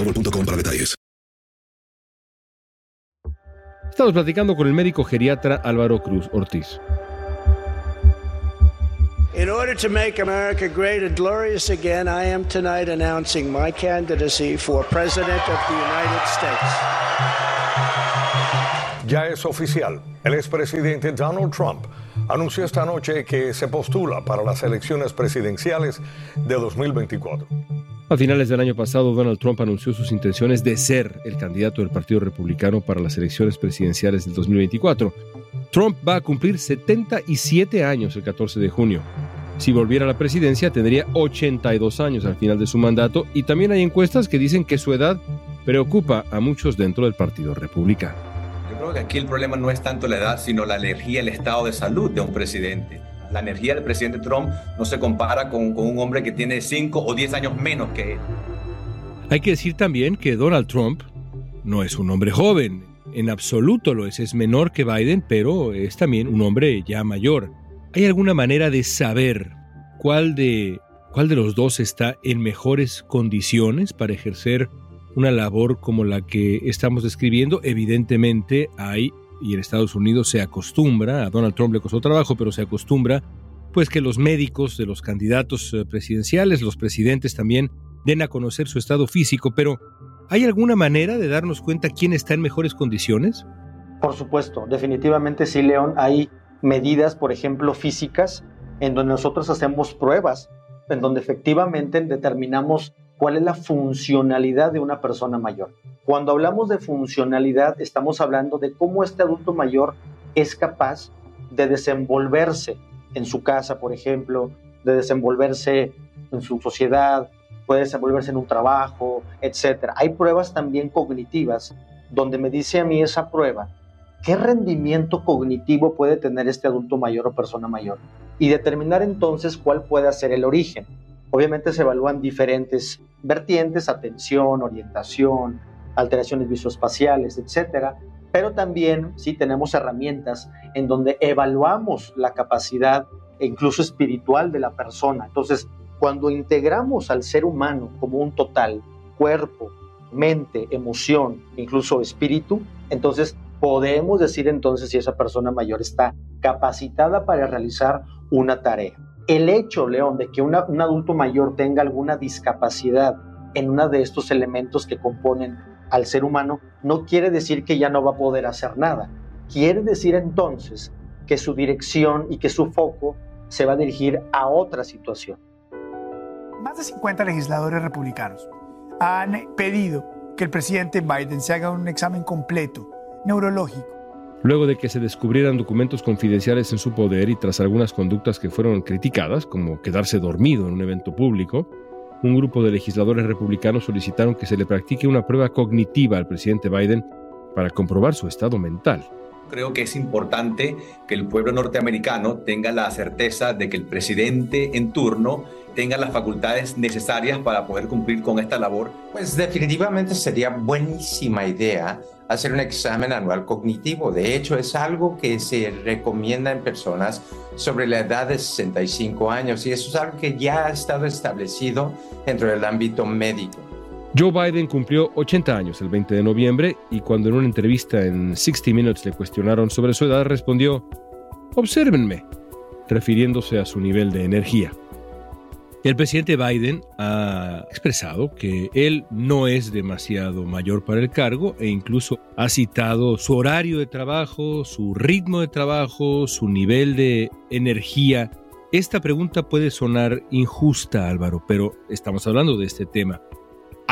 para 0.45 0.57
detalles. 0.57 0.95
Estamos 3.89 4.13
platicando 4.13 4.55
con 4.55 4.67
el 4.67 4.73
médico 4.73 5.03
geriatra 5.03 5.55
Álvaro 5.55 6.01
Cruz 6.01 6.29
Ortiz. 6.31 6.79
In 9.33 9.49
order 9.49 9.75
to 9.75 9.89
make 9.89 10.21
America 10.21 10.67
great 10.67 11.03
and 11.03 11.15
glorious 11.15 11.69
again, 11.69 12.07
I 12.07 12.25
am 12.25 12.45
tonight 12.45 12.89
announcing 12.89 13.51
my 13.51 13.71
candidacy 13.71 14.57
for 14.57 14.85
President 14.85 15.41
of 15.47 15.59
the 15.67 15.73
United 15.73 16.27
States. 16.27 17.01
Ya 19.07 19.27
es 19.27 19.45
oficial. 19.45 20.01
El 20.23 20.33
expresidente 20.35 21.11
Donald 21.11 21.51
Trump 21.51 21.85
anunció 22.29 22.63
esta 22.65 22.85
noche 22.85 23.25
que 23.25 23.53
se 23.53 23.67
postula 23.67 24.23
para 24.23 24.43
las 24.43 24.63
elecciones 24.63 25.11
presidenciales 25.13 25.99
de 26.35 26.55
2024. 26.55 27.47
A 28.11 28.17
finales 28.17 28.49
del 28.49 28.59
año 28.59 28.75
pasado, 28.75 29.13
Donald 29.13 29.39
Trump 29.39 29.61
anunció 29.61 29.93
sus 29.93 30.11
intenciones 30.11 30.65
de 30.65 30.75
ser 30.75 31.21
el 31.23 31.37
candidato 31.37 31.79
del 31.79 31.91
Partido 31.91 32.19
Republicano 32.19 32.81
para 32.81 32.99
las 32.99 33.17
elecciones 33.17 33.57
presidenciales 33.57 34.25
del 34.25 34.33
2024. 34.33 35.13
Trump 35.71 35.95
va 36.05 36.15
a 36.15 36.19
cumplir 36.19 36.59
77 36.59 37.85
años 37.85 38.13
el 38.17 38.23
14 38.23 38.59
de 38.59 38.67
junio. 38.67 39.01
Si 39.59 39.71
volviera 39.71 40.03
a 40.03 40.09
la 40.09 40.17
presidencia, 40.17 40.71
tendría 40.71 41.07
82 41.13 42.01
años 42.01 42.25
al 42.25 42.35
final 42.35 42.59
de 42.59 42.67
su 42.67 42.77
mandato 42.77 43.27
y 43.33 43.43
también 43.43 43.71
hay 43.71 43.81
encuestas 43.81 44.27
que 44.27 44.37
dicen 44.37 44.65
que 44.65 44.77
su 44.77 44.91
edad 44.93 45.17
preocupa 45.63 46.25
a 46.31 46.41
muchos 46.41 46.75
dentro 46.75 47.05
del 47.05 47.13
Partido 47.13 47.55
Republicano. 47.55 48.17
Yo 48.71 48.77
creo 48.77 48.93
que 48.93 48.99
aquí 48.99 49.19
el 49.19 49.25
problema 49.25 49.55
no 49.55 49.71
es 49.71 49.81
tanto 49.81 50.09
la 50.09 50.17
edad, 50.17 50.37
sino 50.37 50.65
la 50.65 50.75
energía, 50.75 51.21
el 51.21 51.29
estado 51.29 51.63
de 51.63 51.71
salud 51.71 52.11
de 52.11 52.19
un 52.19 52.33
presidente 52.33 52.99
la 53.31 53.39
energía 53.39 53.75
del 53.75 53.83
presidente 53.83 54.19
Trump 54.19 54.49
no 54.77 54.85
se 54.85 54.99
compara 54.99 55.49
con, 55.49 55.77
un 55.77 55.99
hombre 55.99 56.23
que 56.23 56.31
tiene 56.31 56.61
5 56.61 57.03
o 57.03 57.13
10 57.13 57.33
años 57.33 57.55
menos 57.55 57.89
que 57.89 58.13
él. 58.13 58.19
Hay 59.29 59.39
que 59.39 59.51
decir 59.51 59.75
también 59.75 60.17
que 60.17 60.35
Donald 60.35 60.67
Trump 60.67 61.03
no 61.63 61.83
es 61.83 61.97
un 61.97 62.09
hombre 62.09 62.31
joven, 62.31 62.83
en 63.13 63.29
absoluto 63.29 63.93
lo 63.93 64.05
es, 64.07 64.19
es 64.19 64.33
menor 64.33 64.71
que 64.71 64.83
Biden, 64.83 65.23
pero 65.27 65.73
es 65.73 65.97
también 65.97 66.27
un 66.27 66.41
hombre 66.41 66.83
ya 66.85 67.03
mayor. 67.03 67.51
¿Hay 67.93 68.05
alguna 68.05 68.33
manera 68.33 68.69
de 68.69 68.83
saber 68.83 69.51
cuál 69.99 70.35
de, 70.35 70.79
cuál 71.11 71.27
de 71.27 71.35
los 71.35 71.55
dos 71.55 71.79
está 71.79 72.17
en 72.23 72.41
mejores 72.41 73.03
condiciones 73.03 73.93
para 73.93 74.13
ejercer 74.13 74.69
una 75.15 75.31
labor 75.31 75.79
como 75.79 76.03
la 76.03 76.21
que 76.21 76.61
estamos 76.65 77.03
describiendo? 77.03 77.59
Evidentemente 77.63 78.69
hay 78.77 79.11
y 79.41 79.53
en 79.53 79.59
Estados 79.59 79.95
Unidos 79.95 80.29
se 80.29 80.41
acostumbra, 80.41 81.25
a 81.25 81.29
Donald 81.29 81.55
Trump 81.55 81.73
le 81.73 81.79
costó 81.79 81.99
trabajo, 82.01 82.35
pero 82.35 82.51
se 82.51 82.61
acostumbra, 82.61 83.23
pues 83.73 83.89
que 83.89 84.01
los 84.01 84.17
médicos 84.17 84.77
de 84.77 84.85
los 84.85 85.01
candidatos 85.01 85.73
eh, 85.73 85.85
presidenciales, 85.85 86.61
los 86.61 86.77
presidentes 86.77 87.35
también, 87.35 87.71
den 88.05 88.21
a 88.21 88.27
conocer 88.27 88.67
su 88.67 88.79
estado 88.79 89.07
físico, 89.07 89.51
pero 89.55 89.79
¿hay 90.29 90.43
alguna 90.43 90.75
manera 90.75 91.17
de 91.17 91.27
darnos 91.27 91.61
cuenta 91.61 91.89
quién 91.89 92.13
está 92.13 92.33
en 92.33 92.41
mejores 92.41 92.73
condiciones? 92.73 93.45
Por 94.01 94.15
supuesto, 94.15 94.65
definitivamente 94.69 95.45
sí, 95.45 95.61
León. 95.61 95.93
Hay 95.97 96.29
medidas, 96.61 97.15
por 97.15 97.31
ejemplo, 97.31 97.73
físicas, 97.73 98.43
en 98.79 98.95
donde 98.95 99.11
nosotros 99.11 99.49
hacemos 99.49 99.93
pruebas, 99.93 100.49
en 100.89 101.01
donde 101.01 101.21
efectivamente 101.21 102.01
determinamos 102.01 102.93
cuál 103.21 103.37
es 103.37 103.43
la 103.43 103.53
funcionalidad 103.53 104.71
de 104.71 104.79
una 104.79 104.99
persona 104.99 105.37
mayor. 105.37 105.75
Cuando 106.05 106.31
hablamos 106.31 106.69
de 106.69 106.79
funcionalidad, 106.79 107.79
estamos 107.79 108.19
hablando 108.19 108.57
de 108.57 108.73
cómo 108.73 109.03
este 109.03 109.21
adulto 109.21 109.53
mayor 109.53 109.93
es 110.33 110.55
capaz 110.55 111.11
de 111.51 111.67
desenvolverse 111.67 112.77
en 113.13 113.25
su 113.25 113.43
casa, 113.43 113.79
por 113.79 113.93
ejemplo, 113.93 114.49
de 114.83 114.95
desenvolverse 114.95 115.91
en 116.31 116.41
su 116.41 116.59
sociedad, 116.61 117.29
puede 117.67 117.81
desenvolverse 117.81 118.31
en 118.31 118.37
un 118.37 118.47
trabajo, 118.47 119.21
etc. 119.39 119.91
Hay 119.97 120.09
pruebas 120.09 120.51
también 120.51 120.89
cognitivas 120.89 121.75
donde 122.09 122.39
me 122.39 122.49
dice 122.49 122.79
a 122.79 122.85
mí 122.85 123.03
esa 123.03 123.29
prueba 123.29 123.69
qué 124.23 124.35
rendimiento 124.35 125.23
cognitivo 125.23 125.93
puede 125.93 126.17
tener 126.17 126.47
este 126.47 126.67
adulto 126.67 126.97
mayor 126.97 127.27
o 127.27 127.33
persona 127.33 127.67
mayor 127.67 127.99
y 128.39 128.49
determinar 128.49 129.03
entonces 129.03 129.57
cuál 129.57 129.83
puede 129.83 130.11
ser 130.11 130.31
el 130.31 130.43
origen. 130.43 130.87
Obviamente 131.31 131.73
se 131.73 131.81
evalúan 131.81 132.21
diferentes 132.21 133.01
vertientes, 133.23 133.89
atención, 133.89 134.61
orientación, 134.61 135.61
alteraciones 135.95 136.49
visoespaciales, 136.49 137.37
etcétera, 137.37 137.97
pero 138.31 138.53
también 138.53 139.13
sí 139.17 139.33
tenemos 139.33 139.73
herramientas 139.73 140.49
en 140.73 140.87
donde 140.87 141.17
evaluamos 141.19 142.13
la 142.15 142.33
capacidad 142.33 143.07
e 143.39 143.45
incluso 143.45 143.81
espiritual 143.81 144.51
de 144.51 144.59
la 144.59 144.71
persona. 144.71 145.25
Entonces, 145.25 145.67
cuando 145.99 146.29
integramos 146.29 147.11
al 147.11 147.23
ser 147.23 147.45
humano 147.45 147.91
como 147.99 148.19
un 148.19 148.31
total, 148.33 148.81
cuerpo, 149.17 149.71
mente, 150.11 150.67
emoción, 150.71 151.43
incluso 151.57 152.01
espíritu, 152.01 152.61
entonces 152.89 153.35
podemos 153.59 154.19
decir 154.19 154.47
entonces 154.47 154.89
si 154.89 154.97
esa 154.97 155.15
persona 155.15 155.51
mayor 155.51 155.81
está 155.81 156.15
capacitada 156.41 157.25
para 157.25 157.47
realizar 157.47 158.03
una 158.31 158.61
tarea. 158.61 158.93
El 159.31 159.47
hecho, 159.47 159.87
León, 159.87 160.17
de 160.17 160.29
que 160.29 160.41
un 160.41 160.53
adulto 160.53 161.13
mayor 161.13 161.55
tenga 161.55 161.81
alguna 161.81 162.17
discapacidad 162.17 163.15
en 163.53 163.69
uno 163.69 163.87
de 163.87 164.01
estos 164.01 164.29
elementos 164.29 164.85
que 164.85 164.97
componen 164.97 165.57
al 165.89 166.05
ser 166.05 166.25
humano, 166.25 166.59
no 166.83 167.05
quiere 167.05 167.31
decir 167.31 167.63
que 167.63 167.77
ya 167.77 167.87
no 167.87 168.03
va 168.03 168.11
a 168.11 168.17
poder 168.17 168.45
hacer 168.45 168.77
nada. 168.77 169.09
Quiere 169.49 169.83
decir 169.83 170.15
entonces 170.15 170.91
que 171.27 171.37
su 171.37 171.53
dirección 171.53 172.27
y 172.29 172.39
que 172.39 172.49
su 172.49 172.73
foco 172.73 173.15
se 173.47 173.65
va 173.65 173.71
a 173.71 173.77
dirigir 173.77 174.21
a 174.33 174.49
otra 174.49 174.83
situación. 174.83 175.39
Más 176.61 176.75
de 176.75 176.83
50 176.83 177.23
legisladores 177.23 177.81
republicanos 177.81 178.49
han 178.99 179.55
pedido 179.55 180.03
que 180.35 180.43
el 180.43 180.49
presidente 180.49 180.99
Biden 180.99 181.39
se 181.39 181.53
haga 181.53 181.71
un 181.71 181.87
examen 181.87 182.23
completo 182.23 182.91
neurológico. 183.23 184.00
Luego 184.43 184.65
de 184.65 184.77
que 184.77 184.89
se 184.89 184.99
descubrieran 184.99 185.57
documentos 185.57 186.01
confidenciales 186.01 186.71
en 186.71 186.79
su 186.79 186.93
poder 186.93 187.29
y 187.29 187.35
tras 187.35 187.59
algunas 187.59 187.93
conductas 187.93 188.39
que 188.39 188.49
fueron 188.49 188.81
criticadas, 188.81 189.45
como 189.45 189.81
quedarse 189.81 190.19
dormido 190.19 190.67
en 190.67 190.73
un 190.73 190.81
evento 190.81 191.15
público, 191.15 191.69
un 192.23 192.35
grupo 192.35 192.63
de 192.63 192.71
legisladores 192.71 193.25
republicanos 193.25 193.85
solicitaron 193.85 194.35
que 194.35 194.45
se 194.47 194.57
le 194.57 194.65
practique 194.65 195.07
una 195.07 195.25
prueba 195.25 195.49
cognitiva 195.49 196.17
al 196.17 196.27
presidente 196.27 196.69
Biden 196.69 197.05
para 197.55 197.69
comprobar 197.69 198.15
su 198.15 198.27
estado 198.27 198.57
mental. 198.57 199.07
Creo 199.49 199.73
que 199.73 199.81
es 199.81 199.95
importante 199.95 200.77
que 201.07 201.15
el 201.15 201.27
pueblo 201.27 201.51
norteamericano 201.51 202.37
tenga 202.37 202.71
la 202.71 202.89
certeza 202.91 203.53
de 203.53 203.69
que 203.69 203.77
el 203.77 203.83
presidente 203.83 204.77
en 204.77 204.91
turno 204.91 205.45
tenga 205.75 205.97
las 205.97 206.11
facultades 206.11 206.77
necesarias 206.77 207.39
para 207.39 207.65
poder 207.65 207.87
cumplir 207.87 208.21
con 208.21 208.39
esta 208.39 208.59
labor. 208.59 208.91
Pues 209.11 209.35
definitivamente 209.35 210.15
sería 210.15 210.49
buenísima 210.49 211.45
idea 211.45 212.01
hacer 212.27 212.53
un 212.53 212.61
examen 212.61 213.11
anual 213.11 213.45
cognitivo. 213.45 214.11
De 214.11 214.35
hecho, 214.35 214.57
es 214.57 214.73
algo 214.75 215.17
que 215.17 215.39
se 215.39 215.69
recomienda 215.83 216.51
en 216.51 216.63
personas 216.63 217.21
sobre 217.55 217.87
la 217.87 217.99
edad 217.99 218.27
de 218.27 218.39
65 218.39 219.29
años 219.31 219.65
y 219.65 219.71
eso 219.71 219.89
es 219.89 219.95
algo 219.95 220.17
que 220.17 220.37
ya 220.37 220.65
ha 220.65 220.69
estado 220.69 221.05
establecido 221.05 221.93
dentro 222.25 222.47
del 222.47 222.63
ámbito 222.63 223.05
médico. 223.05 223.70
Joe 224.17 224.31
Biden 224.31 224.67
cumplió 224.67 225.09
80 225.15 225.55
años 225.55 225.81
el 225.81 225.87
20 225.87 226.15
de 226.15 226.23
noviembre 226.23 226.75
y 226.89 226.99
cuando 226.99 227.29
en 227.29 227.35
una 227.35 227.45
entrevista 227.45 228.05
en 228.05 228.35
60 228.35 228.71
Minutes 228.71 229.05
le 229.05 229.13
cuestionaron 229.13 229.69
sobre 229.69 229.93
su 229.93 230.03
edad 230.05 230.25
respondió, 230.25 230.85
obsérvenme, 231.55 232.25
refiriéndose 232.89 233.57
a 233.57 233.65
su 233.65 233.79
nivel 233.79 234.11
de 234.11 234.25
energía. 234.25 234.73
El 235.85 235.95
presidente 235.95 236.35
Biden 236.35 236.81
ha 236.99 237.65
expresado 237.69 238.35
que 238.35 238.69
él 238.73 239.05
no 239.09 239.47
es 239.47 239.71
demasiado 239.71 240.43
mayor 240.43 240.83
para 240.83 240.99
el 240.99 241.09
cargo 241.09 241.55
e 241.57 241.67
incluso 241.67 242.19
ha 242.35 242.49
citado 242.49 243.17
su 243.17 243.35
horario 243.35 243.79
de 243.79 243.87
trabajo, 243.87 244.65
su 244.65 244.93
ritmo 244.93 245.39
de 245.39 245.47
trabajo, 245.47 246.27
su 246.27 246.49
nivel 246.49 246.97
de 246.97 247.31
energía. 247.49 248.29
Esta 248.73 248.99
pregunta 248.99 249.47
puede 249.47 249.71
sonar 249.71 250.21
injusta, 250.29 251.09
Álvaro, 251.09 251.43
pero 251.47 251.73
estamos 251.89 252.27
hablando 252.27 252.57
de 252.57 252.65
este 252.65 252.85
tema. 252.85 253.21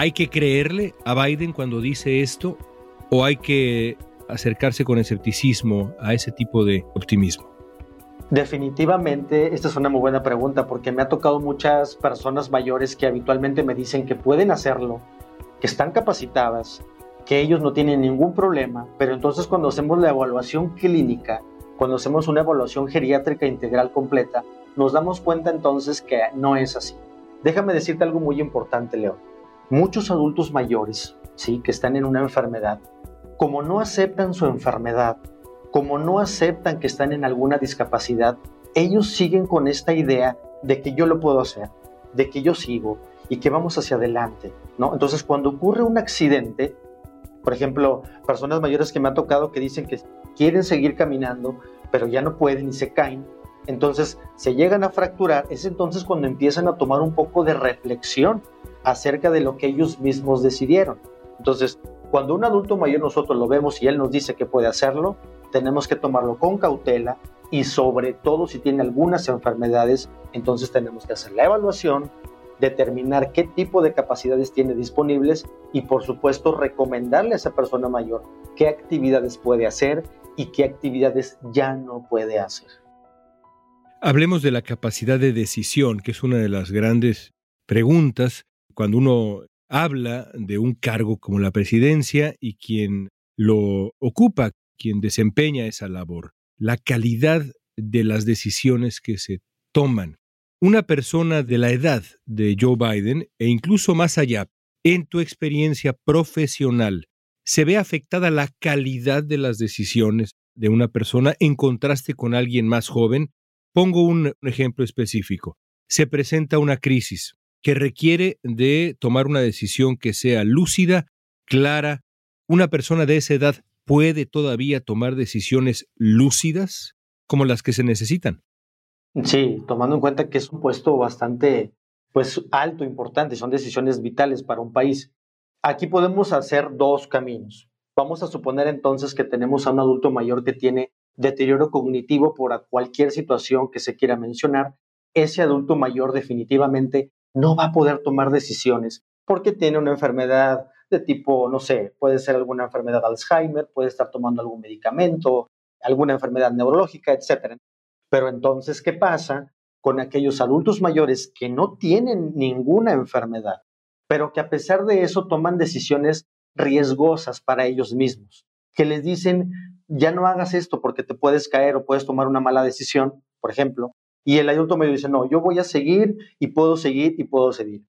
¿Hay 0.02 0.14
que 0.14 0.30
creerle 0.30 0.96
a 1.04 1.14
Biden 1.14 1.52
cuando 1.52 1.82
dice 1.82 2.22
esto 2.22 2.58
o 3.12 3.26
hay 3.26 3.36
que 3.36 3.98
acercarse 4.30 4.86
con 4.86 4.98
escepticismo 4.98 5.92
a 6.00 6.14
ese 6.14 6.32
tipo 6.32 6.64
de 6.64 6.86
optimismo? 6.96 7.50
Definitivamente, 8.30 9.54
esta 9.54 9.68
es 9.68 9.76
una 9.76 9.90
muy 9.90 10.00
buena 10.00 10.24
pregunta 10.24 10.68
porque 10.68 10.94
me 10.94 11.02
ha 11.02 11.10
tocado 11.10 11.42
muchas 11.42 11.98
personas 11.98 12.50
mayores 12.50 12.96
que 12.96 13.08
habitualmente 13.08 13.62
me 13.62 13.76
dicen 13.76 14.06
que 14.06 14.16
pueden 14.16 14.52
hacerlo, 14.52 15.02
que 15.60 15.68
están 15.68 15.92
capacitadas, 15.92 16.82
que 17.26 17.42
ellos 17.42 17.60
no 17.60 17.74
tienen 17.74 18.00
ningún 18.00 18.34
problema, 18.34 18.88
pero 18.98 19.14
entonces 19.14 19.48
cuando 19.48 19.68
hacemos 19.68 20.00
la 20.00 20.12
evaluación 20.12 20.76
clínica, 20.76 21.42
cuando 21.78 21.98
hacemos 21.98 22.30
una 22.30 22.40
evaluación 22.40 22.88
geriátrica 22.88 23.48
integral 23.48 23.92
completa, 23.92 24.46
nos 24.78 24.94
damos 24.94 25.20
cuenta 25.20 25.50
entonces 25.50 26.02
que 26.02 26.22
no 26.36 26.56
es 26.56 26.78
así. 26.78 26.96
Déjame 27.44 27.74
decirte 27.74 28.06
algo 28.06 28.22
muy 28.22 28.40
importante, 28.40 28.96
León. 28.96 29.28
Muchos 29.72 30.10
adultos 30.10 30.52
mayores, 30.52 31.16
sí, 31.36 31.62
que 31.64 31.70
están 31.70 31.96
en 31.96 32.04
una 32.04 32.22
enfermedad, 32.22 32.80
como 33.38 33.62
no 33.62 33.80
aceptan 33.80 34.34
su 34.34 34.48
enfermedad, 34.48 35.18
como 35.72 36.00
no 36.00 36.20
aceptan 36.20 36.80
que 36.80 36.88
están 36.88 37.14
en 37.14 37.24
alguna 37.24 37.60
discapacidad, 37.60 38.38
ellos 38.74 39.12
siguen 39.12 39.46
con 39.46 39.68
esta 39.68 39.94
idea 39.94 40.38
de 40.64 40.82
que 40.82 40.94
yo 40.96 41.06
lo 41.06 41.20
puedo 41.20 41.40
hacer, 41.40 41.70
de 42.14 42.32
que 42.32 42.42
yo 42.42 42.56
sigo 42.56 42.98
y 43.30 43.38
que 43.38 43.52
vamos 43.52 43.78
hacia 43.78 43.98
adelante, 43.98 44.52
¿no? 44.80 44.92
Entonces, 44.94 45.24
cuando 45.24 45.50
ocurre 45.50 45.84
un 45.84 46.00
accidente, 46.00 46.76
por 47.44 47.54
ejemplo, 47.54 48.02
personas 48.26 48.62
mayores 48.62 48.92
que 48.92 49.00
me 49.00 49.10
ha 49.10 49.14
tocado 49.14 49.52
que 49.52 49.60
dicen 49.60 49.86
que 49.86 50.02
quieren 50.36 50.64
seguir 50.64 50.96
caminando, 50.96 51.60
pero 51.92 52.08
ya 52.08 52.24
no 52.24 52.38
pueden 52.38 52.70
y 52.70 52.74
se 52.74 52.92
caen, 52.92 53.24
entonces 53.68 54.18
se 54.36 54.56
llegan 54.56 54.84
a 54.84 54.90
fracturar, 54.90 55.46
es 55.52 55.66
entonces 55.66 56.04
cuando 56.04 56.26
empiezan 56.26 56.68
a 56.68 56.78
tomar 56.78 57.02
un 57.02 57.14
poco 57.14 57.44
de 57.44 57.54
reflexión 57.54 58.42
acerca 58.84 59.30
de 59.30 59.42
lo 59.42 59.58
que 59.58 59.68
ellos 59.68 60.00
mismos 60.00 60.44
decidieron. 60.44 61.00
Entonces, 61.38 61.80
cuando 62.12 62.36
un 62.36 62.44
adulto 62.44 62.78
mayor 62.78 63.02
nosotros 63.02 63.38
lo 63.38 63.48
vemos 63.48 63.82
y 63.82 63.88
él 63.88 63.98
nos 63.98 64.12
dice 64.12 64.36
que 64.36 64.46
puede 64.46 64.68
hacerlo, 64.68 65.16
tenemos 65.52 65.88
que 65.88 65.96
tomarlo 65.96 66.38
con 66.38 66.58
cautela 66.58 67.18
y 67.52 67.64
sobre 67.64 68.14
todo 68.14 68.48
si 68.48 68.60
tiene 68.60 68.82
algunas 68.82 69.28
enfermedades, 69.30 70.10
entonces 70.34 70.72
tenemos 70.72 71.06
que 71.06 71.14
hacer 71.14 71.32
la 71.34 71.46
evaluación, 71.46 72.12
determinar 72.60 73.32
qué 73.32 73.44
tipo 73.44 73.82
de 73.82 73.94
capacidades 73.94 74.54
tiene 74.54 74.76
disponibles 74.76 75.46
y 75.72 75.82
por 75.82 76.04
supuesto 76.04 76.56
recomendarle 76.56 77.34
a 77.34 77.38
esa 77.38 77.56
persona 77.56 77.90
mayor 77.90 78.24
qué 78.56 78.68
actividades 78.68 79.38
puede 79.38 79.66
hacer 79.66 80.04
y 80.36 80.48
qué 80.48 80.66
actividades 80.66 81.38
ya 81.54 81.74
no 81.74 82.06
puede 82.10 82.40
hacer. 82.40 82.70
Hablemos 84.02 84.42
de 84.42 84.52
la 84.52 84.62
capacidad 84.62 85.20
de 85.20 85.34
decisión, 85.34 86.00
que 86.00 86.12
es 86.12 86.24
una 86.24 86.38
de 86.38 86.50
las 86.50 86.72
grandes 86.72 87.34
preguntas 87.66 88.46
cuando 88.74 88.98
uno 88.98 89.42
habla 89.70 90.32
de 90.34 90.58
un 90.58 90.74
cargo 90.74 91.18
como 91.18 91.40
la 91.40 91.52
presidencia 91.52 92.36
y 92.40 92.56
quien 92.56 93.10
lo 93.38 93.94
ocupa, 94.00 94.52
quien 94.78 95.00
desempeña 95.00 95.68
esa 95.68 95.88
labor, 95.88 96.32
la 96.58 96.78
calidad 96.78 97.46
de 97.78 98.04
las 98.04 98.26
decisiones 98.26 99.00
que 99.00 99.18
se 99.18 99.40
toman. 99.74 100.18
Una 100.62 100.84
persona 100.84 101.44
de 101.44 101.58
la 101.58 101.72
edad 101.72 102.04
de 102.26 102.58
Joe 102.60 102.76
Biden 102.76 103.28
e 103.38 103.48
incluso 103.48 103.96
más 103.96 104.18
allá, 104.18 104.48
en 104.84 105.06
tu 105.06 105.20
experiencia 105.20 105.94
profesional, 106.06 107.06
¿se 107.46 107.64
ve 107.66 107.78
afectada 107.78 108.32
la 108.32 108.50
calidad 108.60 109.24
de 109.24 109.38
las 109.38 109.58
decisiones 109.58 110.32
de 110.56 110.70
una 110.70 110.88
persona 110.90 111.36
en 111.40 111.56
contraste 111.56 112.14
con 112.14 112.34
alguien 112.34 112.68
más 112.68 112.90
joven? 112.90 113.32
Pongo 113.74 114.04
un 114.04 114.34
ejemplo 114.42 114.84
específico. 114.84 115.58
Se 115.88 116.08
presenta 116.08 116.60
una 116.60 116.78
crisis 116.78 117.36
que 117.62 117.74
requiere 117.74 118.40
de 118.44 118.96
tomar 119.00 119.28
una 119.28 119.42
decisión 119.42 119.98
que 119.98 120.14
sea 120.14 120.44
lúcida, 120.44 121.08
clara. 121.46 122.02
Una 122.48 122.68
persona 122.68 123.06
de 123.06 123.18
esa 123.18 123.34
edad 123.34 123.56
puede 123.86 124.26
todavía 124.26 124.80
tomar 124.80 125.16
decisiones 125.16 125.88
lúcidas 125.96 126.96
como 127.28 127.46
las 127.46 127.64
que 127.64 127.74
se 127.74 127.84
necesitan. 127.84 128.44
Sí, 129.24 129.58
tomando 129.68 129.96
en 129.96 130.02
cuenta 130.02 130.30
que 130.30 130.38
es 130.38 130.50
un 130.52 130.62
puesto 130.62 130.98
bastante 130.98 131.74
pues 132.12 132.44
alto, 132.52 132.84
importante, 132.84 133.36
son 133.36 133.50
decisiones 133.50 134.02
vitales 134.02 134.44
para 134.44 134.62
un 134.62 134.74
país. 134.74 135.12
Aquí 135.62 135.88
podemos 135.88 136.34
hacer 136.34 136.70
dos 136.76 137.08
caminos. 137.08 137.70
Vamos 137.96 138.24
a 138.24 138.28
suponer 138.28 138.68
entonces 138.68 139.14
que 139.14 139.24
tenemos 139.24 139.68
a 139.68 139.72
un 139.72 139.80
adulto 139.80 140.10
mayor 140.10 140.44
que 140.44 140.54
tiene 140.54 140.92
deterioro 141.16 141.70
cognitivo 141.70 142.34
por 142.34 142.68
cualquier 142.70 143.12
situación 143.12 143.70
que 143.72 143.80
se 143.80 143.96
quiera 143.96 144.16
mencionar. 144.16 144.76
Ese 145.14 145.42
adulto 145.42 145.76
mayor 145.76 146.14
definitivamente 146.14 147.12
no 147.36 147.56
va 147.56 147.66
a 147.66 147.72
poder 147.72 148.02
tomar 148.04 148.32
decisiones 148.32 149.04
porque 149.26 149.52
tiene 149.52 149.78
una 149.78 149.92
enfermedad 149.92 150.72
de 150.90 151.00
tipo, 151.00 151.50
no 151.50 151.60
sé, 151.60 151.94
puede 152.00 152.18
ser 152.18 152.36
alguna 152.36 152.64
enfermedad 152.64 153.02
de 153.02 153.08
Alzheimer, 153.08 153.70
puede 153.72 153.88
estar 153.88 154.10
tomando 154.10 154.42
algún 154.42 154.60
medicamento, 154.60 155.48
alguna 155.82 156.14
enfermedad 156.14 156.52
neurológica, 156.52 157.14
etc. 157.14 157.58
Pero 158.10 158.28
entonces, 158.28 158.82
¿qué 158.82 158.94
pasa 158.94 159.54
con 159.82 160.00
aquellos 160.00 160.42
adultos 160.42 160.82
mayores 160.82 161.32
que 161.34 161.48
no 161.48 161.78
tienen 161.78 162.34
ninguna 162.36 162.94
enfermedad, 162.94 163.62
pero 164.08 164.34
que 164.34 164.40
a 164.40 164.50
pesar 164.50 164.86
de 164.86 165.04
eso 165.04 165.28
toman 165.28 165.58
decisiones 165.58 166.26
riesgosas 166.56 167.40
para 167.40 167.68
ellos 167.68 167.94
mismos? 167.94 168.46
Que 168.74 168.86
les 168.86 169.04
dicen, 169.04 169.52
ya 169.88 170.12
no 170.12 170.26
hagas 170.26 170.54
esto 170.54 170.82
porque 170.82 171.04
te 171.04 171.14
puedes 171.14 171.48
caer 171.50 171.76
o 171.76 171.86
puedes 171.86 172.06
tomar 172.06 172.28
una 172.28 172.40
mala 172.40 172.64
decisión, 172.64 173.24
por 173.40 173.52
ejemplo, 173.52 173.92
y 174.24 174.38
el 174.38 174.50
adulto 174.50 174.78
mayor 174.78 174.96
dice, 174.96 175.10
no, 175.10 175.30
yo 175.30 175.42
voy 175.42 175.60
a 175.60 175.64
seguir 175.64 176.18
y 176.40 176.48
puedo 176.48 176.78
seguir 176.78 177.16
y 177.18 177.24
puedo 177.24 177.52
seguir. 177.52 177.86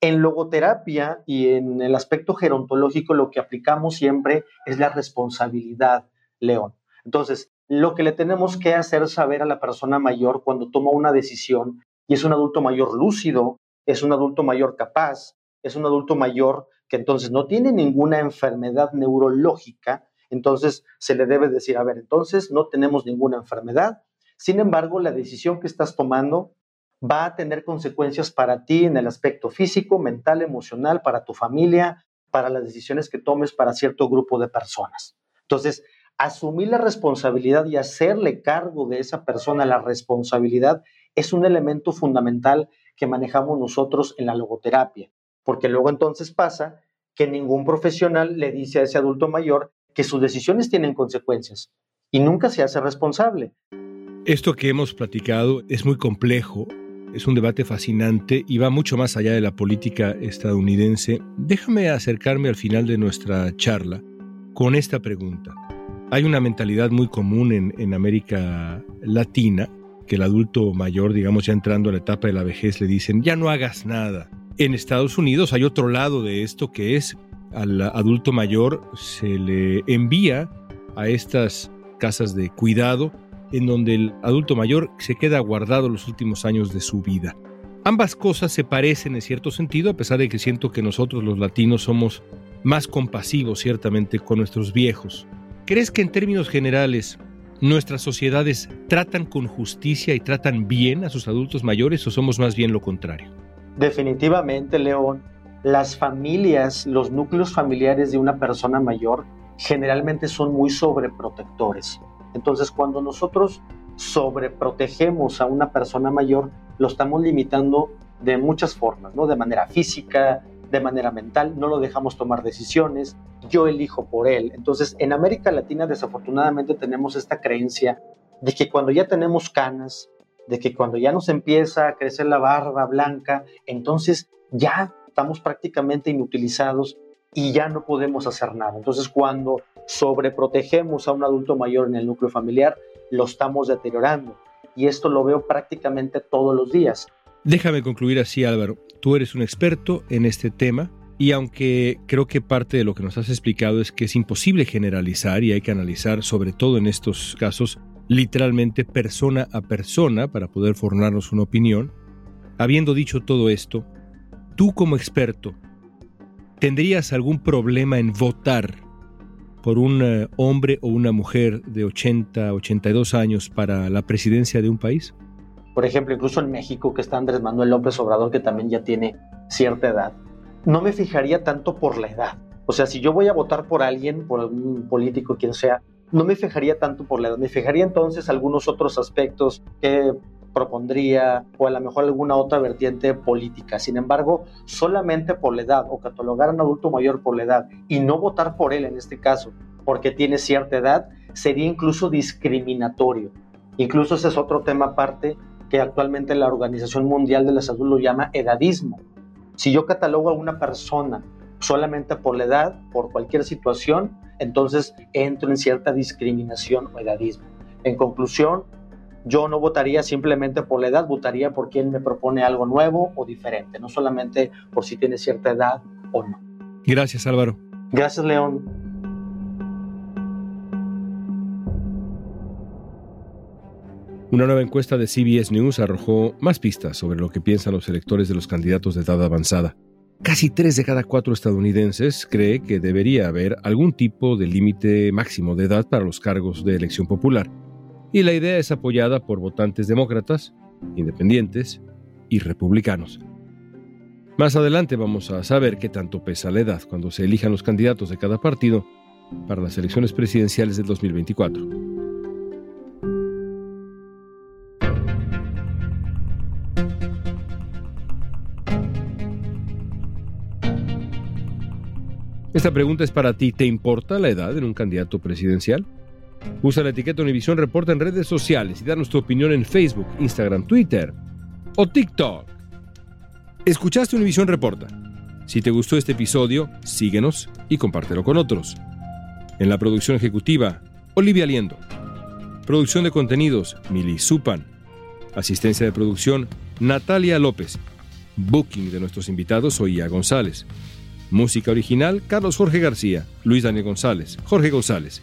En 0.00 0.20
logoterapia 0.20 1.22
y 1.26 1.48
en 1.48 1.80
el 1.80 1.94
aspecto 1.94 2.34
gerontológico 2.34 3.14
lo 3.14 3.30
que 3.30 3.40
aplicamos 3.40 3.96
siempre 3.96 4.44
es 4.66 4.78
la 4.78 4.88
responsabilidad, 4.88 6.08
León. 6.40 6.74
Entonces, 7.04 7.52
lo 7.68 7.94
que 7.94 8.02
le 8.02 8.12
tenemos 8.12 8.56
que 8.56 8.74
hacer 8.74 9.08
saber 9.08 9.42
a 9.42 9.46
la 9.46 9.60
persona 9.60 9.98
mayor 9.98 10.42
cuando 10.44 10.70
toma 10.70 10.90
una 10.90 11.12
decisión 11.12 11.82
y 12.06 12.14
es 12.14 12.24
un 12.24 12.32
adulto 12.32 12.60
mayor 12.60 12.94
lúcido, 12.94 13.56
es 13.86 14.02
un 14.02 14.12
adulto 14.12 14.42
mayor 14.42 14.76
capaz, 14.76 15.36
es 15.62 15.76
un 15.76 15.86
adulto 15.86 16.16
mayor 16.16 16.68
que 16.88 16.96
entonces 16.96 17.30
no 17.30 17.46
tiene 17.46 17.72
ninguna 17.72 18.18
enfermedad 18.18 18.92
neurológica, 18.92 20.06
entonces 20.28 20.84
se 20.98 21.14
le 21.14 21.26
debe 21.26 21.48
decir, 21.48 21.78
a 21.78 21.84
ver, 21.84 21.98
entonces 21.98 22.50
no 22.50 22.68
tenemos 22.68 23.06
ninguna 23.06 23.38
enfermedad, 23.38 24.02
sin 24.42 24.58
embargo, 24.58 24.98
la 24.98 25.12
decisión 25.12 25.60
que 25.60 25.68
estás 25.68 25.94
tomando 25.94 26.56
va 27.00 27.26
a 27.26 27.36
tener 27.36 27.62
consecuencias 27.62 28.32
para 28.32 28.64
ti 28.64 28.86
en 28.86 28.96
el 28.96 29.06
aspecto 29.06 29.50
físico, 29.50 30.00
mental, 30.00 30.42
emocional, 30.42 31.00
para 31.00 31.24
tu 31.24 31.32
familia, 31.32 32.04
para 32.32 32.48
las 32.48 32.64
decisiones 32.64 33.08
que 33.08 33.18
tomes 33.18 33.52
para 33.52 33.72
cierto 33.72 34.08
grupo 34.08 34.40
de 34.40 34.48
personas. 34.48 35.16
Entonces, 35.42 35.84
asumir 36.18 36.66
la 36.66 36.78
responsabilidad 36.78 37.66
y 37.66 37.76
hacerle 37.76 38.42
cargo 38.42 38.88
de 38.88 38.98
esa 38.98 39.24
persona 39.24 39.64
la 39.64 39.78
responsabilidad 39.78 40.82
es 41.14 41.32
un 41.32 41.44
elemento 41.44 41.92
fundamental 41.92 42.68
que 42.96 43.06
manejamos 43.06 43.60
nosotros 43.60 44.16
en 44.18 44.26
la 44.26 44.34
logoterapia, 44.34 45.08
porque 45.44 45.68
luego 45.68 45.88
entonces 45.88 46.32
pasa 46.32 46.80
que 47.14 47.28
ningún 47.28 47.64
profesional 47.64 48.36
le 48.38 48.50
dice 48.50 48.80
a 48.80 48.82
ese 48.82 48.98
adulto 48.98 49.28
mayor 49.28 49.72
que 49.94 50.02
sus 50.02 50.20
decisiones 50.20 50.68
tienen 50.68 50.94
consecuencias 50.94 51.70
y 52.10 52.18
nunca 52.18 52.48
se 52.48 52.64
hace 52.64 52.80
responsable. 52.80 53.54
Esto 54.24 54.54
que 54.54 54.68
hemos 54.68 54.94
platicado 54.94 55.64
es 55.68 55.84
muy 55.84 55.96
complejo, 55.96 56.68
es 57.12 57.26
un 57.26 57.34
debate 57.34 57.64
fascinante 57.64 58.44
y 58.46 58.58
va 58.58 58.70
mucho 58.70 58.96
más 58.96 59.16
allá 59.16 59.32
de 59.32 59.40
la 59.40 59.56
política 59.56 60.12
estadounidense. 60.12 61.20
Déjame 61.36 61.88
acercarme 61.88 62.48
al 62.48 62.54
final 62.54 62.86
de 62.86 62.98
nuestra 62.98 63.52
charla 63.56 64.00
con 64.54 64.76
esta 64.76 65.00
pregunta. 65.00 65.52
Hay 66.12 66.22
una 66.22 66.40
mentalidad 66.40 66.92
muy 66.92 67.08
común 67.08 67.52
en, 67.52 67.74
en 67.78 67.94
América 67.94 68.80
Latina 69.00 69.68
que 70.06 70.14
el 70.14 70.22
adulto 70.22 70.72
mayor, 70.72 71.14
digamos 71.14 71.46
ya 71.46 71.52
entrando 71.52 71.88
a 71.88 71.92
la 71.92 71.98
etapa 71.98 72.28
de 72.28 72.34
la 72.34 72.44
vejez, 72.44 72.80
le 72.80 72.86
dicen, 72.86 73.22
ya 73.22 73.34
no 73.34 73.50
hagas 73.50 73.86
nada. 73.86 74.30
En 74.56 74.72
Estados 74.72 75.18
Unidos 75.18 75.52
hay 75.52 75.64
otro 75.64 75.88
lado 75.88 76.22
de 76.22 76.44
esto 76.44 76.70
que 76.70 76.94
es 76.94 77.18
al 77.52 77.80
adulto 77.80 78.30
mayor 78.30 78.88
se 78.94 79.30
le 79.30 79.82
envía 79.88 80.48
a 80.94 81.08
estas 81.08 81.72
casas 81.98 82.36
de 82.36 82.50
cuidado 82.50 83.12
en 83.52 83.66
donde 83.66 83.94
el 83.94 84.14
adulto 84.22 84.56
mayor 84.56 84.90
se 84.98 85.14
queda 85.14 85.38
guardado 85.40 85.88
los 85.88 86.08
últimos 86.08 86.44
años 86.44 86.72
de 86.72 86.80
su 86.80 87.02
vida. 87.02 87.36
Ambas 87.84 88.14
cosas 88.14 88.52
se 88.52 88.62
parecen 88.64 89.16
en 89.16 89.22
cierto 89.22 89.50
sentido, 89.50 89.90
a 89.90 89.96
pesar 89.96 90.18
de 90.18 90.28
que 90.28 90.38
siento 90.38 90.70
que 90.70 90.82
nosotros 90.82 91.24
los 91.24 91.38
latinos 91.38 91.82
somos 91.82 92.22
más 92.62 92.86
compasivos 92.86 93.58
ciertamente 93.58 94.20
con 94.20 94.38
nuestros 94.38 94.72
viejos. 94.72 95.26
¿Crees 95.66 95.90
que 95.90 96.02
en 96.02 96.12
términos 96.12 96.48
generales 96.48 97.18
nuestras 97.60 98.02
sociedades 98.02 98.68
tratan 98.88 99.24
con 99.24 99.46
justicia 99.48 100.14
y 100.14 100.20
tratan 100.20 100.68
bien 100.68 101.04
a 101.04 101.10
sus 101.10 101.28
adultos 101.28 101.64
mayores 101.64 102.06
o 102.06 102.10
somos 102.10 102.38
más 102.38 102.54
bien 102.54 102.72
lo 102.72 102.80
contrario? 102.80 103.32
Definitivamente, 103.76 104.78
León. 104.78 105.22
Las 105.62 105.96
familias, 105.96 106.86
los 106.86 107.10
núcleos 107.10 107.52
familiares 107.52 108.12
de 108.12 108.18
una 108.18 108.36
persona 108.38 108.80
mayor 108.80 109.24
generalmente 109.58 110.28
son 110.28 110.52
muy 110.52 110.70
sobreprotectores. 110.70 112.00
Entonces, 112.34 112.70
cuando 112.70 113.00
nosotros 113.00 113.62
sobreprotegemos 113.96 115.40
a 115.40 115.46
una 115.46 115.70
persona 115.72 116.10
mayor, 116.10 116.50
lo 116.78 116.88
estamos 116.88 117.22
limitando 117.22 117.90
de 118.20 118.38
muchas 118.38 118.74
formas, 118.74 119.14
¿no? 119.14 119.26
De 119.26 119.36
manera 119.36 119.66
física, 119.66 120.44
de 120.70 120.80
manera 120.80 121.10
mental, 121.10 121.54
no 121.58 121.66
lo 121.66 121.78
dejamos 121.78 122.16
tomar 122.16 122.42
decisiones, 122.42 123.16
yo 123.48 123.66
elijo 123.66 124.06
por 124.06 124.26
él. 124.26 124.52
Entonces, 124.54 124.96
en 124.98 125.12
América 125.12 125.52
Latina 125.52 125.86
desafortunadamente 125.86 126.74
tenemos 126.74 127.14
esta 127.14 127.40
creencia 127.40 128.02
de 128.40 128.52
que 128.52 128.70
cuando 128.70 128.90
ya 128.90 129.06
tenemos 129.06 129.50
canas, 129.50 130.08
de 130.48 130.58
que 130.58 130.74
cuando 130.74 130.96
ya 130.96 131.12
nos 131.12 131.28
empieza 131.28 131.88
a 131.88 131.94
crecer 131.96 132.26
la 132.26 132.38
barba 132.38 132.86
blanca, 132.86 133.44
entonces 133.66 134.30
ya 134.50 134.94
estamos 135.06 135.40
prácticamente 135.40 136.10
inutilizados 136.10 136.98
y 137.34 137.52
ya 137.52 137.68
no 137.68 137.84
podemos 137.84 138.26
hacer 138.26 138.54
nada. 138.54 138.76
Entonces, 138.76 139.08
cuando 139.08 139.62
sobreprotegemos 139.86 141.08
a 141.08 141.12
un 141.12 141.24
adulto 141.24 141.56
mayor 141.56 141.88
en 141.88 141.96
el 141.96 142.06
núcleo 142.06 142.30
familiar, 142.30 142.76
lo 143.10 143.24
estamos 143.24 143.68
deteriorando. 143.68 144.36
Y 144.74 144.86
esto 144.86 145.08
lo 145.08 145.22
veo 145.24 145.46
prácticamente 145.46 146.20
todos 146.20 146.54
los 146.54 146.72
días. 146.72 147.06
Déjame 147.44 147.82
concluir 147.82 148.18
así, 148.18 148.44
Álvaro. 148.44 148.78
Tú 149.00 149.16
eres 149.16 149.34
un 149.34 149.42
experto 149.42 150.04
en 150.08 150.24
este 150.24 150.50
tema 150.50 150.90
y 151.18 151.32
aunque 151.32 152.00
creo 152.06 152.26
que 152.26 152.40
parte 152.40 152.76
de 152.76 152.84
lo 152.84 152.94
que 152.94 153.02
nos 153.02 153.18
has 153.18 153.28
explicado 153.28 153.80
es 153.80 153.92
que 153.92 154.06
es 154.06 154.16
imposible 154.16 154.64
generalizar 154.64 155.44
y 155.44 155.52
hay 155.52 155.60
que 155.60 155.70
analizar, 155.70 156.22
sobre 156.22 156.52
todo 156.52 156.78
en 156.78 156.86
estos 156.86 157.36
casos, 157.38 157.78
literalmente 158.08 158.84
persona 158.84 159.46
a 159.52 159.60
persona 159.60 160.28
para 160.28 160.48
poder 160.48 160.74
formarnos 160.74 161.32
una 161.32 161.42
opinión, 161.42 161.92
habiendo 162.58 162.94
dicho 162.94 163.20
todo 163.20 163.50
esto, 163.50 163.84
tú 164.56 164.72
como 164.72 164.96
experto, 164.96 165.54
¿tendrías 166.58 167.12
algún 167.12 167.38
problema 167.38 167.98
en 167.98 168.12
votar 168.12 168.81
por 169.62 169.78
un 169.78 170.02
eh, 170.02 170.28
hombre 170.36 170.78
o 170.82 170.88
una 170.88 171.12
mujer 171.12 171.62
de 171.62 171.84
80, 171.84 172.52
82 172.52 173.14
años 173.14 173.48
para 173.48 173.88
la 173.88 174.02
presidencia 174.02 174.60
de 174.60 174.68
un 174.68 174.78
país? 174.78 175.14
Por 175.74 175.86
ejemplo, 175.86 176.14
incluso 176.14 176.40
en 176.40 176.50
México, 176.50 176.92
que 176.92 177.00
está 177.00 177.16
Andrés 177.16 177.40
Manuel 177.40 177.70
López 177.70 177.98
Obrador, 177.98 178.30
que 178.30 178.40
también 178.40 178.68
ya 178.68 178.82
tiene 178.82 179.16
cierta 179.48 179.88
edad, 179.88 180.12
no 180.64 180.82
me 180.82 180.92
fijaría 180.92 181.44
tanto 181.44 181.76
por 181.76 181.98
la 181.98 182.08
edad. 182.08 182.38
O 182.66 182.72
sea, 182.72 182.86
si 182.86 183.00
yo 183.00 183.12
voy 183.12 183.28
a 183.28 183.32
votar 183.32 183.66
por 183.66 183.82
alguien, 183.82 184.26
por 184.26 184.44
un 184.44 184.88
político, 184.88 185.36
quien 185.36 185.54
sea, 185.54 185.82
no 186.10 186.24
me 186.24 186.36
fijaría 186.36 186.78
tanto 186.78 187.04
por 187.04 187.20
la 187.20 187.28
edad, 187.28 187.38
me 187.38 187.48
fijaría 187.48 187.84
entonces 187.84 188.28
algunos 188.28 188.68
otros 188.68 188.98
aspectos 188.98 189.62
que 189.80 190.12
propondría 190.52 191.44
o 191.58 191.66
a 191.66 191.70
lo 191.70 191.80
mejor 191.80 192.04
alguna 192.04 192.36
otra 192.36 192.58
vertiente 192.58 193.14
política. 193.14 193.78
Sin 193.78 193.96
embargo, 193.96 194.44
solamente 194.64 195.34
por 195.34 195.54
la 195.56 195.62
edad 195.62 195.86
o 195.88 195.98
catalogar 195.98 196.48
a 196.48 196.52
un 196.52 196.60
adulto 196.60 196.90
mayor 196.90 197.22
por 197.22 197.36
la 197.36 197.44
edad 197.44 197.68
y 197.88 198.00
no 198.00 198.18
votar 198.18 198.56
por 198.56 198.72
él 198.72 198.84
en 198.84 198.96
este 198.96 199.18
caso 199.18 199.52
porque 199.84 200.10
tiene 200.10 200.38
cierta 200.38 200.76
edad 200.76 201.08
sería 201.32 201.66
incluso 201.66 202.10
discriminatorio. 202.10 203.30
Incluso 203.76 204.14
ese 204.14 204.28
es 204.28 204.36
otro 204.36 204.60
tema 204.60 204.86
aparte 204.86 205.36
que 205.70 205.80
actualmente 205.80 206.34
la 206.34 206.46
Organización 206.46 207.06
Mundial 207.06 207.46
de 207.46 207.52
la 207.52 207.62
Salud 207.62 207.88
lo 207.88 207.98
llama 207.98 208.30
edadismo. 208.32 209.00
Si 209.56 209.72
yo 209.72 209.86
catalogo 209.86 210.30
a 210.30 210.34
una 210.34 210.58
persona 210.58 211.24
solamente 211.58 212.16
por 212.16 212.36
la 212.36 212.44
edad, 212.44 212.80
por 212.92 213.10
cualquier 213.10 213.44
situación, 213.44 214.18
entonces 214.38 214.94
entro 215.12 215.50
en 215.50 215.56
cierta 215.56 215.92
discriminación 215.92 216.88
o 216.94 216.98
edadismo. 216.98 217.46
En 217.84 217.96
conclusión, 217.96 218.64
yo 219.24 219.48
no 219.48 219.60
votaría 219.60 220.02
simplemente 220.02 220.62
por 220.62 220.80
la 220.80 220.88
edad, 220.88 221.06
votaría 221.06 221.52
por 221.52 221.70
quien 221.70 221.90
me 221.90 222.00
propone 222.00 222.42
algo 222.42 222.66
nuevo 222.66 223.12
o 223.14 223.24
diferente, 223.24 223.78
no 223.78 223.88
solamente 223.88 224.50
por 224.72 224.84
si 224.84 224.96
tiene 224.96 225.18
cierta 225.18 225.50
edad 225.50 225.82
o 226.12 226.22
no. 226.24 226.40
Gracias, 226.84 227.26
Álvaro. 227.26 227.58
Gracias, 227.92 228.24
León. 228.24 228.64
Una 234.30 234.46
nueva 234.46 234.62
encuesta 234.62 234.96
de 234.96 235.06
CBS 235.06 235.52
News 235.52 235.78
arrojó 235.78 236.34
más 236.40 236.58
pistas 236.58 236.96
sobre 236.96 237.20
lo 237.20 237.28
que 237.28 237.42
piensan 237.42 237.74
los 237.74 237.88
electores 237.88 238.28
de 238.28 238.34
los 238.34 238.46
candidatos 238.46 238.94
de 238.94 239.02
edad 239.02 239.22
avanzada. 239.22 239.76
Casi 240.22 240.48
tres 240.48 240.76
de 240.76 240.84
cada 240.84 241.04
cuatro 241.04 241.34
estadounidenses 241.34 242.26
cree 242.30 242.60
que 242.60 242.80
debería 242.80 243.28
haber 243.28 243.56
algún 243.62 243.92
tipo 243.92 244.36
de 244.36 244.46
límite 244.46 245.12
máximo 245.12 245.54
de 245.54 245.64
edad 245.64 245.86
para 245.86 246.04
los 246.04 246.18
cargos 246.18 246.64
de 246.64 246.76
elección 246.76 247.06
popular 247.06 247.50
y 248.12 248.22
la 248.22 248.32
idea 248.32 248.58
es 248.58 248.70
apoyada 248.70 249.24
por 249.24 249.40
votantes 249.40 249.88
demócratas, 249.88 250.54
independientes 250.96 251.80
y 252.28 252.38
republicanos. 252.40 253.20
Más 254.38 254.56
adelante 254.56 254.96
vamos 254.96 255.30
a 255.30 255.44
saber 255.44 255.78
qué 255.78 255.88
tanto 255.88 256.22
pesa 256.24 256.50
la 256.50 256.60
edad 256.60 256.82
cuando 256.88 257.10
se 257.10 257.24
elijan 257.24 257.52
los 257.52 257.62
candidatos 257.62 258.10
de 258.10 258.18
cada 258.18 258.38
partido 258.38 258.86
para 259.46 259.62
las 259.62 259.78
elecciones 259.78 260.12
presidenciales 260.12 260.76
del 260.76 260.86
2024. 260.86 261.92
Esta 272.54 272.70
pregunta 272.70 273.02
es 273.02 273.10
para 273.10 273.36
ti. 273.36 273.52
¿Te 273.52 273.64
importa 273.64 274.18
la 274.18 274.28
edad 274.28 274.56
en 274.56 274.64
un 274.64 274.74
candidato 274.74 275.18
presidencial? 275.18 275.86
Usa 276.62 276.82
la 276.82 276.90
etiqueta 276.90 277.22
Univisión 277.22 277.58
Reporta 277.58 277.92
en 277.92 278.00
redes 278.00 278.26
sociales 278.26 278.80
y 278.80 278.84
danos 278.84 279.08
tu 279.08 279.18
opinión 279.18 279.52
en 279.52 279.64
Facebook, 279.64 280.06
Instagram, 280.20 280.66
Twitter 280.66 281.12
o 281.76 281.88
TikTok. 281.88 282.46
Escuchaste 283.64 284.16
Univisión 284.16 284.48
Reporta. 284.48 284.88
Si 285.46 285.60
te 285.60 285.70
gustó 285.70 285.96
este 285.96 286.12
episodio, 286.12 286.70
síguenos 286.84 287.48
y 287.68 287.76
compártelo 287.78 288.24
con 288.24 288.36
otros. 288.36 288.76
En 289.58 289.68
la 289.68 289.78
producción 289.78 290.16
ejecutiva, 290.16 290.80
Olivia 291.14 291.46
Liendo. 291.46 291.76
Producción 292.66 293.04
de 293.04 293.10
contenidos, 293.10 293.76
Mili 293.90 294.18
Supan. 294.18 294.64
Asistencia 295.34 295.84
de 295.84 295.92
producción, 295.92 296.48
Natalia 296.80 297.38
López. 297.38 297.78
Booking 298.36 298.90
de 298.90 299.00
nuestros 299.00 299.28
invitados, 299.28 299.80
Oía 299.80 300.08
González. 300.08 300.66
Música 301.30 301.70
original, 301.70 302.22
Carlos 302.26 302.56
Jorge 302.56 302.78
García, 302.78 303.26
Luis 303.44 303.62
Daniel 303.62 303.84
González, 303.84 304.38
Jorge 304.44 304.70
González. 304.70 305.22